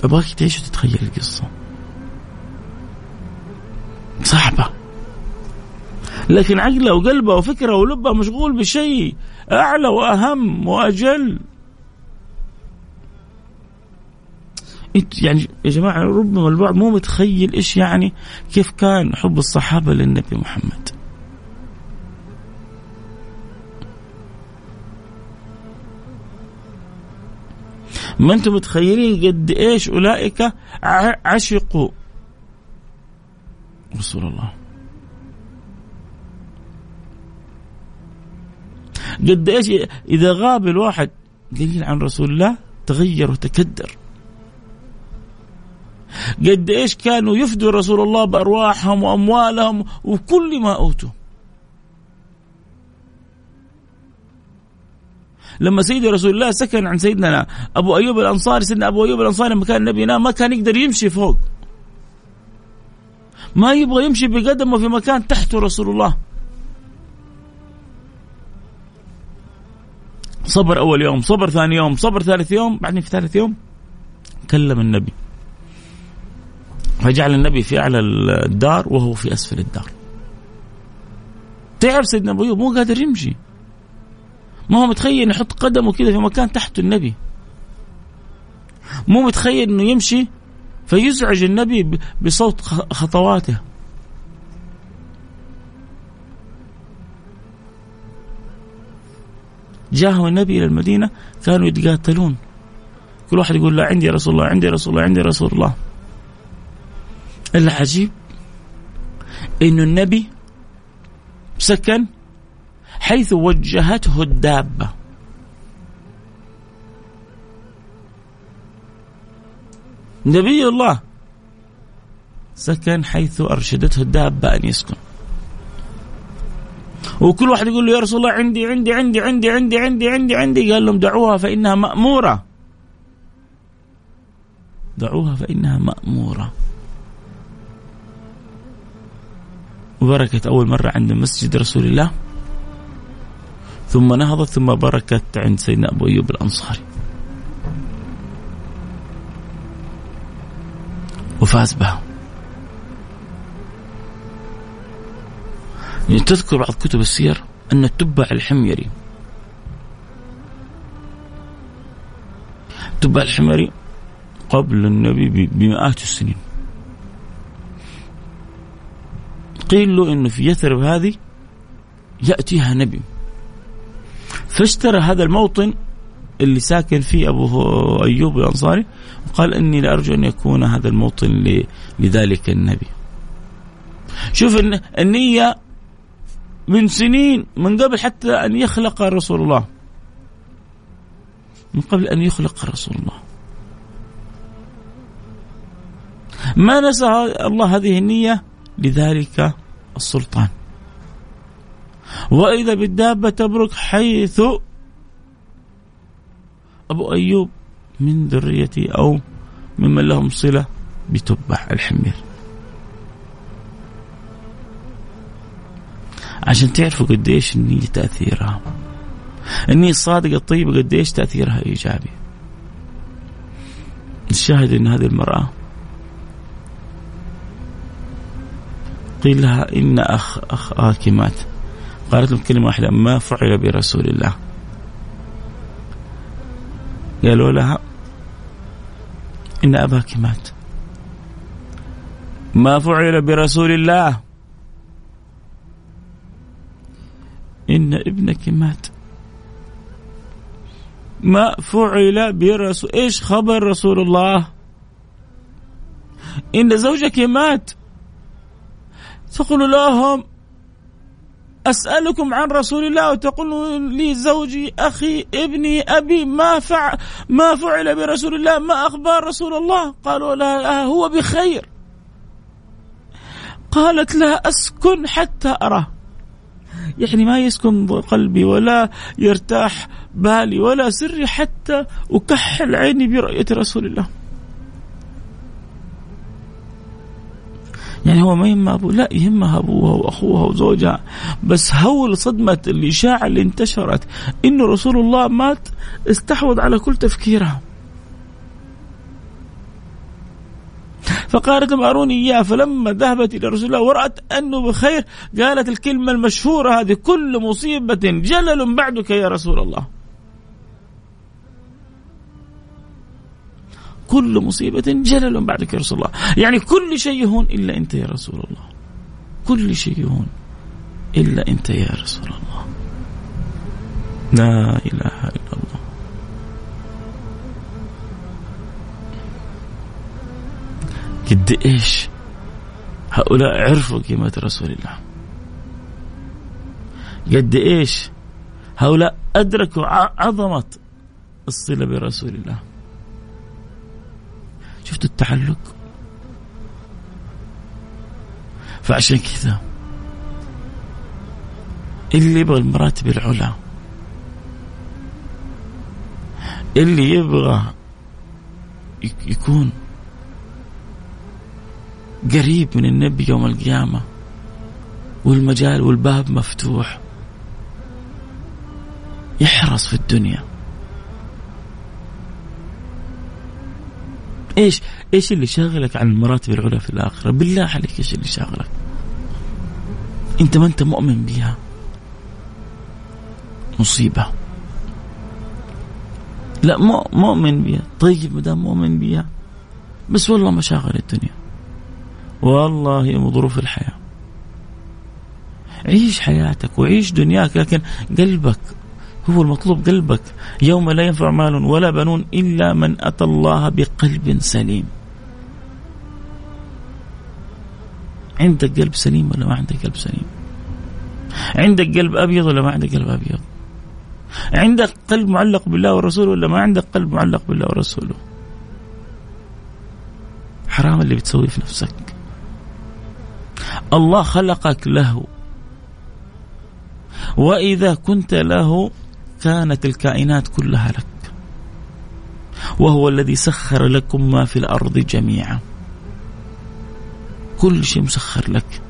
أبغاك 0.04 0.24
تعيش 0.24 0.58
وتتخيل 0.58 0.98
القصة. 1.02 1.44
صاحبة 4.22 4.68
لكن 6.30 6.60
عقله 6.60 6.94
وقلبه 6.94 7.34
وفكره 7.34 7.76
ولبه 7.76 8.12
مشغول 8.12 8.56
بشيء 8.58 9.14
أعلى 9.52 9.88
وأهم 9.88 10.68
وأجل. 10.68 11.38
يعني 14.94 15.48
يا 15.64 15.70
جماعة 15.70 16.02
ربما 16.02 16.48
البعض 16.48 16.74
مو 16.74 16.90
متخيل 16.90 17.52
إيش 17.52 17.76
يعني 17.76 18.12
كيف 18.52 18.70
كان 18.70 19.16
حب 19.16 19.38
الصحابة 19.38 19.92
للنبي 19.92 20.36
محمد. 20.36 20.88
ما 28.18 28.34
أنتم 28.34 28.54
متخيلين 28.54 29.26
قد 29.26 29.50
إيش 29.50 29.90
أولئك 29.90 30.52
عشقوا 31.24 31.88
رسول 33.96 34.26
الله. 34.26 34.52
قد 39.20 39.48
إيش 39.48 39.70
إذا 40.08 40.32
غاب 40.32 40.66
الواحد 40.66 41.10
قليل 41.56 41.84
عن 41.84 41.98
رسول 41.98 42.30
الله 42.30 42.56
تغير 42.86 43.30
وتكدر. 43.30 43.96
قد 46.38 46.70
إيش 46.70 46.94
كانوا 46.94 47.36
يفدوا 47.36 47.70
رسول 47.70 48.00
الله 48.00 48.24
بأرواحهم 48.24 49.02
وأموالهم 49.02 49.84
وكل 50.04 50.60
ما 50.60 50.72
أوتوا. 50.76 51.08
لما 55.60 55.82
سيدي 55.82 56.08
رسول 56.08 56.30
الله 56.30 56.50
سكن 56.50 56.86
عند 56.86 57.00
سيدنا 57.00 57.46
أبو 57.76 57.96
أيوب 57.96 58.18
الأنصاري 58.18 58.64
سيدنا 58.64 58.88
أبو 58.88 59.04
أيوب 59.04 59.20
الأنصاري 59.20 59.54
لما 59.54 59.64
كان 59.64 59.76
النبي 59.76 60.02
ينام 60.02 60.22
ما 60.22 60.30
كان 60.30 60.52
يقدر 60.52 60.76
يمشي 60.76 61.10
فوق. 61.10 61.36
ما 63.56 63.72
يبغى 63.72 64.04
يمشي 64.04 64.28
بقدمه 64.28 64.78
في 64.78 64.88
مكان 64.88 65.26
تحته 65.26 65.58
رسول 65.58 65.90
الله. 65.90 66.16
صبر 70.46 70.78
أول 70.78 71.02
يوم 71.02 71.20
صبر 71.20 71.50
ثاني 71.50 71.76
يوم 71.76 71.96
صبر 71.96 72.22
ثالث 72.22 72.52
يوم 72.52 72.78
بعدين 72.78 73.00
في 73.00 73.08
ثالث 73.10 73.36
يوم 73.36 73.54
كلم 74.50 74.80
النبي. 74.80 75.12
فجعل 77.04 77.34
النبي 77.34 77.62
في 77.62 77.78
أعلى 77.78 78.00
الدار 78.46 78.84
وهو 78.88 79.12
في 79.12 79.32
أسفل 79.32 79.58
الدار. 79.58 79.90
تعب 81.80 82.04
سيدنا 82.04 82.32
أبو 82.32 82.44
أيوب 82.44 82.58
مو 82.58 82.74
قادر 82.74 83.00
يمشي. 83.00 83.36
ما 84.70 84.78
هو 84.78 84.86
متخيل 84.86 85.30
يحط 85.30 85.52
قدمه 85.52 85.92
كذا 85.92 86.12
في 86.12 86.18
مكان 86.18 86.52
تحته 86.52 86.80
النبي. 86.80 87.14
مو 89.08 89.22
متخيل 89.22 89.70
إنه 89.70 89.82
يمشي 89.82 90.26
فيزعج 90.86 91.42
النبي 91.42 91.98
بصوت 92.22 92.60
خطواته. 92.92 93.60
جاءه 99.92 100.28
النبي 100.28 100.58
إلى 100.58 100.64
المدينة 100.64 101.10
كانوا 101.46 101.68
يتقاتلون. 101.68 102.36
كل 103.30 103.38
واحد 103.38 103.54
يقول 103.54 103.76
لا 103.76 103.84
عندي 103.84 104.10
رسول 104.10 104.34
الله 104.34 104.46
عندي 104.46 104.68
رسول 104.68 104.94
الله 104.94 105.04
عندي 105.04 105.20
رسول 105.20 105.48
الله. 105.52 105.74
العجيب 107.54 108.10
انه 109.62 109.82
النبي 109.82 110.28
سكن 111.58 112.06
حيث 113.00 113.32
وجهته 113.32 114.22
الدابة. 114.22 114.88
نبي 120.26 120.68
الله 120.68 121.00
سكن 122.54 123.04
حيث 123.04 123.40
أرشدته 123.40 124.02
الدابة 124.02 124.48
أن 124.56 124.64
يسكن. 124.64 124.96
وكل 127.20 127.48
واحد 127.50 127.66
يقول 127.66 127.86
له 127.86 127.92
يا 127.92 128.00
رسول 128.00 128.20
الله 128.20 128.32
عندي 128.32 128.66
عندي 128.66 128.92
عندي 128.92 129.20
عندي 129.20 129.50
عندي 129.50 129.78
عندي 129.78 130.08
عندي 130.08 130.34
عندي. 130.36 130.72
قال 130.72 130.86
لهم 130.86 130.98
دعوها 130.98 131.36
فإنها 131.36 131.74
مأمورة. 131.74 132.44
دعوها 134.98 135.34
فإنها 135.34 135.78
مأمورة. 135.78 136.52
وبركت 140.04 140.46
أول 140.46 140.68
مرة 140.68 140.92
عند 140.94 141.12
مسجد 141.12 141.56
رسول 141.56 141.84
الله. 141.86 142.10
ثم 143.88 144.14
نهضت 144.14 144.48
ثم 144.48 144.74
بركت 144.74 145.24
عند 145.36 145.58
سيدنا 145.58 145.92
أبو 145.92 146.06
أيوب 146.06 146.30
الأنصاري. 146.30 146.80
وفاز 151.40 151.72
بها 151.72 152.02
يعني 156.08 156.20
تذكر 156.20 156.56
بعض 156.56 156.70
كتب 156.70 157.00
السير 157.00 157.42
أن 157.72 157.84
التبع 157.84 158.26
الحميري. 158.32 158.88
التبع 162.92 163.22
الحميري 163.22 163.70
قبل 164.50 164.86
النبي 164.86 165.46
بمئات 165.46 166.02
السنين. 166.02 166.43
قيل 169.74 169.96
له 169.96 170.12
إنه 170.12 170.28
في 170.28 170.46
يثرب 170.46 170.82
هذه 170.82 171.14
يأتيها 172.22 172.74
نبي. 172.74 173.00
فاشترى 174.48 174.98
هذا 174.98 175.22
الموطن 175.22 175.74
اللي 176.40 176.60
ساكن 176.60 177.00
فيه 177.00 177.28
أبو 177.28 177.46
أيوب 178.04 178.38
الأنصاري 178.38 178.86
وقال 179.26 179.54
إني 179.54 179.80
لأرجو 179.80 180.14
أن 180.14 180.24
يكون 180.24 180.64
هذا 180.64 180.88
الموطن 180.88 181.62
لذلك 181.98 182.50
النبي. 182.50 182.86
شوف 184.32 184.60
النية 184.98 185.56
من 186.68 186.88
سنين 186.88 187.46
من 187.56 187.82
قبل 187.82 187.98
حتى 187.98 188.32
أن 188.32 188.56
يخلق 188.56 189.02
رسول 189.02 189.42
الله. 189.42 189.64
من 191.74 191.80
قبل 191.80 192.06
أن 192.08 192.22
يخلق 192.22 192.64
رسول 192.64 192.96
الله. 192.96 193.18
ما 196.56 196.80
نسى 196.80 197.06
الله 197.40 197.76
هذه 197.76 197.98
النية 197.98 198.42
لذلك 198.78 199.54
السلطان. 199.96 200.48
وإذا 202.30 202.74
بالدابة 202.74 203.30
تبرك 203.30 203.72
حيث 203.72 204.40
أبو 206.90 207.12
أيوب 207.12 207.50
من 208.00 208.28
ذريتي 208.28 208.86
أو 208.86 209.20
ممن 209.78 210.08
لهم 210.08 210.28
صلة 210.28 210.66
بتبع 211.10 211.66
الحمير. 211.70 212.14
عشان 216.46 216.72
تعرفوا 216.72 217.06
قديش 217.06 217.56
النية 217.56 217.80
تأثيرها. 217.80 218.60
النية 219.68 219.90
الصادقة 219.90 220.36
الطيبة 220.36 220.76
قديش 220.76 221.12
تأثيرها 221.12 221.66
إيجابي. 221.66 222.10
الشاهد 224.30 224.72
أن 224.72 224.86
هذه 224.86 225.06
المرأة 225.06 225.50
قيل 229.24 229.42
لها 229.42 229.72
إن 229.76 229.98
أخ 229.98 230.38
أخاك 230.50 231.08
مات. 231.08 231.40
قالت 232.10 232.32
لهم 232.32 232.40
كلمة 232.40 232.66
واحدة 232.66 232.90
ما 232.90 233.18
فعل 233.18 233.58
برسول 233.58 234.06
الله. 234.06 234.36
قالوا 237.22 237.52
لها 237.52 237.78
إن 239.64 239.76
أباك 239.76 240.16
مات. 240.16 240.48
ما 242.54 242.78
فعل 242.78 243.22
برسول 243.22 243.70
الله. 243.70 244.20
إن 247.70 247.94
ابنك 247.94 248.48
مات. 248.48 248.86
ما 251.20 251.54
فعل 251.54 252.32
برسول 252.32 252.90
إيش 252.94 253.22
خبر 253.22 253.62
رسول 253.62 254.00
الله؟ 254.00 254.48
إن 256.54 256.76
زوجك 256.76 257.18
مات. 257.18 257.70
تقول 259.34 259.70
لهم 259.70 260.24
أسألكم 261.66 262.34
عن 262.34 262.50
رسول 262.50 262.84
الله 262.84 263.10
وتقول 263.10 263.82
لي 263.92 264.14
زوجي 264.14 264.74
أخي 264.78 265.26
ابني 265.34 265.80
أبي 265.80 266.24
ما 266.24 266.58
فعل 266.58 266.98
ما 267.28 267.54
فعل 267.54 267.94
برسول 267.94 268.34
الله 268.34 268.58
ما 268.58 268.86
أخبار 268.86 269.24
رسول 269.24 269.54
الله؟ 269.54 269.94
قالوا 270.04 270.34
لا 270.34 270.82
هو 270.82 271.08
بخير. 271.08 271.68
قالت 273.70 274.14
لا 274.14 274.48
أسكن 274.48 275.06
حتى 275.06 275.56
أراه. 275.62 275.86
يعني 276.98 277.24
ما 277.24 277.38
يسكن 277.38 277.86
قلبي 277.86 278.44
ولا 278.44 278.90
يرتاح 279.18 279.88
بالي 280.14 280.60
ولا 280.60 280.90
سري 280.90 281.26
حتى 281.26 281.84
أكحل 282.10 282.74
عيني 282.74 283.06
برؤية 283.06 283.46
رسول 283.52 283.86
الله. 283.86 284.06
يعني 288.06 288.22
هو 288.22 288.34
ما 288.34 288.48
يهمه 288.48 288.74
أبوه 288.74 288.92
لا 288.92 289.08
يهمها 289.12 289.58
أبوها 289.58 289.92
وأخوها 289.92 290.44
وزوجها. 290.44 291.00
بس 291.44 291.74
هول 291.74 292.16
صدمة 292.16 292.58
الإشاعة 292.66 293.26
اللي 293.26 293.42
انتشرت 293.42 294.04
إنه 294.44 294.66
رسول 294.66 294.96
الله 294.96 295.28
مات 295.28 295.68
استحوذ 296.10 296.60
على 296.60 296.78
كل 296.78 296.96
تفكيرها. 296.96 297.60
فقالت 301.28 301.70
لهم 301.70 301.82
أروني 301.82 302.14
إياه 302.14 302.42
فلما 302.42 302.92
ذهبت 302.92 303.34
إلى 303.34 303.48
رسول 303.48 303.66
الله 303.66 303.80
ورأت 303.80 304.20
أنه 304.32 304.62
بخير 304.62 305.04
قالت 305.40 305.68
الكلمة 305.68 306.12
المشهورة 306.12 306.80
هذه 306.80 306.92
كل 306.92 307.38
مصيبة 307.40 307.94
جلل 308.04 308.74
بعدك 308.74 309.10
يا 309.10 309.28
رسول 309.28 309.58
الله. 309.58 309.93
كل 314.08 314.40
مصيبة 314.40 314.80
جلل 314.80 315.44
بعدك 315.44 315.74
يا 315.74 315.78
رسول 315.78 315.98
الله. 315.98 316.10
يعني 316.36 316.60
كل 316.60 316.98
شيء 316.98 317.22
يهون 317.22 317.44
إلا 317.44 317.76
أنت 317.76 317.94
يا 317.94 318.06
رسول 318.06 318.34
الله. 318.34 318.64
كل 319.46 319.74
شيء 319.76 319.98
يهون 319.98 320.26
إلا 321.16 321.48
أنت 321.48 321.70
يا 321.70 321.90
رسول 322.02 322.26
الله. 322.26 322.66
لا 324.32 324.76
إله 324.86 325.18
إلا 325.28 325.52
الله. 325.52 325.80
قد 331.30 331.58
إيش؟ 331.64 332.08
هؤلاء 333.12 333.70
عرفوا 333.70 333.98
قيمة 333.98 334.32
رسول 334.38 334.70
الله. 334.70 334.98
قد 337.38 337.54
إيش؟ 337.54 338.10
هؤلاء 338.78 339.16
أدركوا 339.36 339.86
عظمة 340.22 340.64
الصلة 341.48 341.86
برسول 341.86 342.34
الله. 342.34 342.58
شفت 344.94 345.04
التعلق؟ 345.04 345.58
فعشان 348.82 349.18
كذا 349.18 349.60
اللي 352.14 352.40
يبغى 352.40 352.58
المراتب 352.58 353.06
العلى 353.06 353.52
اللي 356.76 357.10
يبغى 357.10 357.62
يكون 359.26 359.72
قريب 362.32 362.68
من 362.74 362.84
النبي 362.84 363.26
يوم 363.28 363.46
القيامة 363.46 364.00
والمجال 365.24 365.82
والباب 365.82 366.30
مفتوح 366.30 367.00
يحرص 369.40 369.86
في 369.86 369.94
الدنيا. 369.94 370.53
إيش 374.58 374.82
إيش 375.14 375.32
اللي 375.32 375.46
شاغلك 375.46 375.96
عن 375.96 376.10
المراتب 376.10 376.52
العلى 376.52 376.80
في 376.80 376.90
الآخرة؟ 376.90 377.30
بالله 377.30 377.64
عليك 377.64 377.98
إيش 377.98 378.14
اللي 378.14 378.24
شاغلك؟ 378.24 378.68
أنت 380.40 380.56
ما 380.56 380.66
أنت 380.66 380.82
مؤمن 380.82 381.26
بها 381.26 381.56
مصيبة. 383.80 384.26
لا 386.62 386.78
مؤمن 387.12 387.62
بها 387.62 387.82
طيب 388.00 388.34
ما 388.34 388.40
دام 388.40 388.58
مؤمن 388.58 388.98
بها 388.98 389.26
بس 390.10 390.30
والله 390.30 390.50
مشاغل 390.50 390.94
الدنيا. 390.94 391.34
والله 392.42 393.30
ظروف 393.30 393.58
الحياة. 393.58 393.94
عيش 395.86 396.20
حياتك 396.20 396.78
وعيش 396.78 397.12
دنياك 397.12 397.56
لكن 397.56 397.80
قلبك 398.18 398.58
هو 399.30 399.42
المطلوب 399.42 399.88
قلبك. 399.88 400.20
يوم 400.62 400.90
لا 400.90 401.02
ينفع 401.02 401.30
مال 401.30 401.54
ولا 401.54 401.90
بنون 401.90 402.24
إلا 402.34 402.72
من 402.72 402.96
أتى 403.00 403.24
الله 403.24 403.68
بقلب 403.68 404.36
سليم. 404.40 404.84
عندك 408.40 408.80
قلب 408.80 408.94
سليم 408.94 409.30
ولا 409.30 409.46
ما 409.46 409.54
عندك 409.54 409.76
قلب 409.82 409.96
سليم؟ 409.96 410.26
عندك 411.54 411.98
قلب 411.98 412.16
أبيض 412.16 412.46
ولا 412.46 412.62
ما 412.62 412.70
عندك 412.70 412.94
قلب 412.94 413.08
أبيض؟ 413.08 413.40
عندك 414.54 414.94
قلب 415.10 415.28
معلق 415.28 415.68
بالله 415.68 415.94
ورسوله 415.94 416.30
ولا 416.30 416.48
ما 416.48 416.58
عندك 416.60 416.84
قلب 416.94 417.12
معلق 417.12 417.42
بالله 417.48 417.66
ورسوله 417.66 418.14
حرام 420.68 421.00
اللي 421.00 421.14
بتسويه 421.14 421.46
في 421.46 421.60
نفسك. 421.60 421.94
الله 423.92 424.22
خلقك 424.22 424.88
له. 424.88 425.24
وإذا 427.36 427.94
كنت 427.94 428.34
له 428.34 428.90
كانت 429.44 429.84
الكائنات 429.84 430.48
كلها 430.48 430.88
لك. 430.88 431.32
وهو 432.78 433.08
الذي 433.08 433.36
سخر 433.36 433.86
لكم 433.86 434.30
ما 434.30 434.44
في 434.44 434.58
الأرض 434.58 434.98
جميعا. 434.98 435.58
كل 437.58 437.84
شيء 437.84 438.02
مسخر 438.02 438.50
لك. 438.50 438.82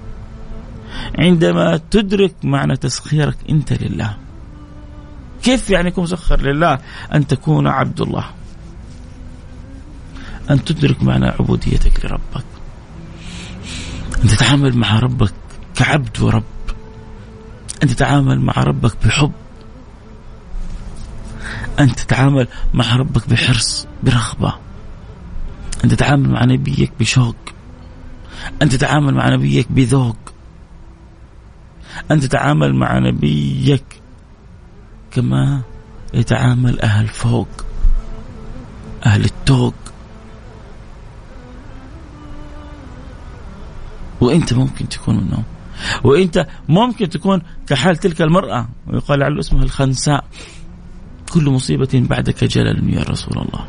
عندما 1.19 1.81
تدرك 1.91 2.35
معنى 2.45 2.77
تسخيرك 2.77 3.37
أنت 3.51 3.83
لله. 3.83 4.17
كيف 5.43 5.71
يعني 5.71 5.89
يكون 5.89 6.05
مسخر 6.05 6.41
لله؟ 6.41 6.79
أن 7.15 7.27
تكون 7.27 7.67
عبد 7.67 8.01
الله. 8.01 8.25
أن 10.51 10.65
تدرك 10.65 11.03
معنى 11.03 11.27
عبوديتك 11.27 12.05
لربك. 12.05 12.45
أن 14.25 14.29
تتعامل 14.29 14.77
مع 14.77 14.99
ربك 14.99 15.35
كعبد 15.75 16.21
ورب. 16.21 16.45
أن 17.83 17.89
تتعامل 17.89 18.41
مع 18.41 18.53
ربك 18.53 19.07
بحب 19.07 19.33
أن 21.81 21.95
تتعامل 21.95 22.49
مع 22.75 22.97
ربك 22.97 23.29
بحرص 23.29 23.87
برغبة. 24.03 24.55
أن 25.85 25.89
تتعامل 25.89 26.31
مع 26.31 26.45
نبيك 26.45 26.93
بشوق. 27.01 27.37
أن 28.63 28.69
تتعامل 28.69 29.15
مع 29.15 29.29
نبيك 29.29 29.73
بذوق. 29.73 30.17
أن 32.11 32.21
تتعامل 32.21 32.75
مع 32.75 32.99
نبيك 32.99 33.85
كما 35.11 35.63
يتعامل 36.15 36.81
أهل 36.81 37.09
فوق 37.09 37.49
أهل 39.07 39.25
التوق. 39.25 39.75
وأنت 44.21 44.53
ممكن 44.53 44.89
تكون 44.89 45.17
منهم. 45.17 45.45
وأنت 46.05 46.47
ممكن 46.69 47.09
تكون 47.09 47.43
كحال 47.67 47.97
تلك 47.97 48.23
المرأة 48.23 48.69
ويقال 48.87 49.23
على 49.23 49.41
اسمها 49.41 49.63
الخنساء. 49.63 50.25
كل 51.35 51.51
مصيبة 51.51 51.89
بعدك 51.95 52.45
جلل 52.45 52.95
يا 52.95 53.03
رسول 53.03 53.39
الله. 53.39 53.67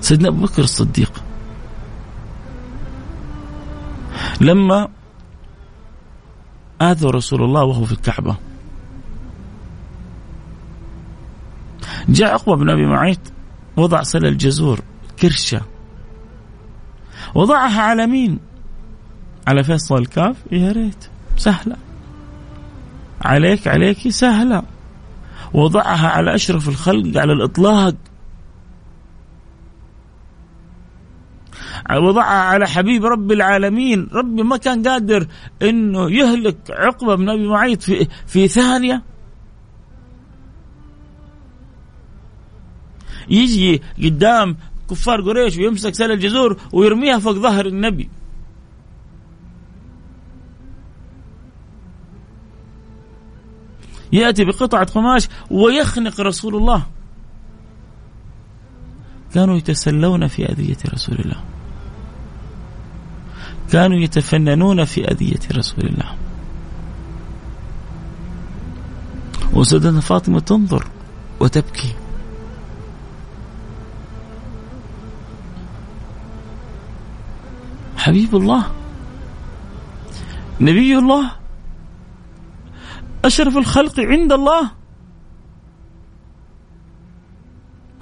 سيدنا 0.00 0.28
أبو 0.28 0.46
بكر 0.46 0.62
الصديق 0.62 1.24
لما 4.40 4.88
آذوا 6.82 7.10
رسول 7.10 7.42
الله 7.42 7.64
وهو 7.64 7.84
في 7.84 7.92
الكعبة 7.92 8.36
جاء 12.08 12.32
عقبة 12.32 12.56
بن 12.56 12.70
أبي 12.70 12.86
معيط 12.86 13.20
وضع 13.76 14.02
سل 14.02 14.26
الجزور 14.26 14.80
كرشة 15.22 15.60
وضعها 17.34 17.82
على 17.82 18.06
مين؟ 18.06 18.38
على 19.46 19.64
فيصل 19.64 19.98
الكاف. 19.98 20.36
يا 20.52 20.72
ريت 20.72 21.04
سهلة. 21.36 21.87
عليك 23.22 23.68
عليك 23.68 24.08
سهلة. 24.08 24.62
وضعها 25.54 26.08
على 26.08 26.34
أشرف 26.34 26.68
الخلق 26.68 27.20
على 27.20 27.32
الإطلاق. 27.32 27.94
وضعها 31.92 32.42
على 32.42 32.68
حبيب 32.68 33.04
رب 33.04 33.32
العالمين. 33.32 34.08
ربي 34.12 34.42
ما 34.42 34.56
كان 34.56 34.88
قادر 34.88 35.26
إنه 35.62 36.10
يهلك 36.10 36.56
عقبة 36.70 37.14
بن 37.14 37.28
أبي 37.28 37.48
معيط 37.48 37.82
في 37.82 38.08
في 38.26 38.48
ثانية. 38.48 39.02
يجي 43.30 43.82
قدام 44.04 44.56
كفار 44.90 45.20
قريش 45.20 45.56
ويمسك 45.56 45.94
سل 45.94 46.12
الجزور 46.12 46.56
ويرميها 46.72 47.18
فوق 47.18 47.32
ظهر 47.32 47.66
النبي. 47.66 48.08
يأتي 54.12 54.44
بقطعة 54.44 54.84
قماش 54.84 55.28
ويخنق 55.50 56.20
رسول 56.20 56.56
الله. 56.56 56.86
كانوا 59.34 59.56
يتسلون 59.56 60.26
في 60.26 60.52
أذية 60.52 60.76
رسول 60.94 61.16
الله. 61.18 61.44
كانوا 63.72 63.98
يتفننون 63.98 64.84
في 64.84 65.10
أذية 65.10 65.40
رسول 65.52 65.86
الله. 65.86 66.14
وسيدنا 69.52 70.00
فاطمة 70.00 70.40
تنظر 70.40 70.86
وتبكي. 71.40 71.94
حبيب 77.96 78.36
الله. 78.36 78.66
نبي 80.60 80.98
الله. 80.98 81.37
أشرف 83.24 83.56
الخلق 83.56 84.00
عند 84.00 84.32
الله. 84.32 84.70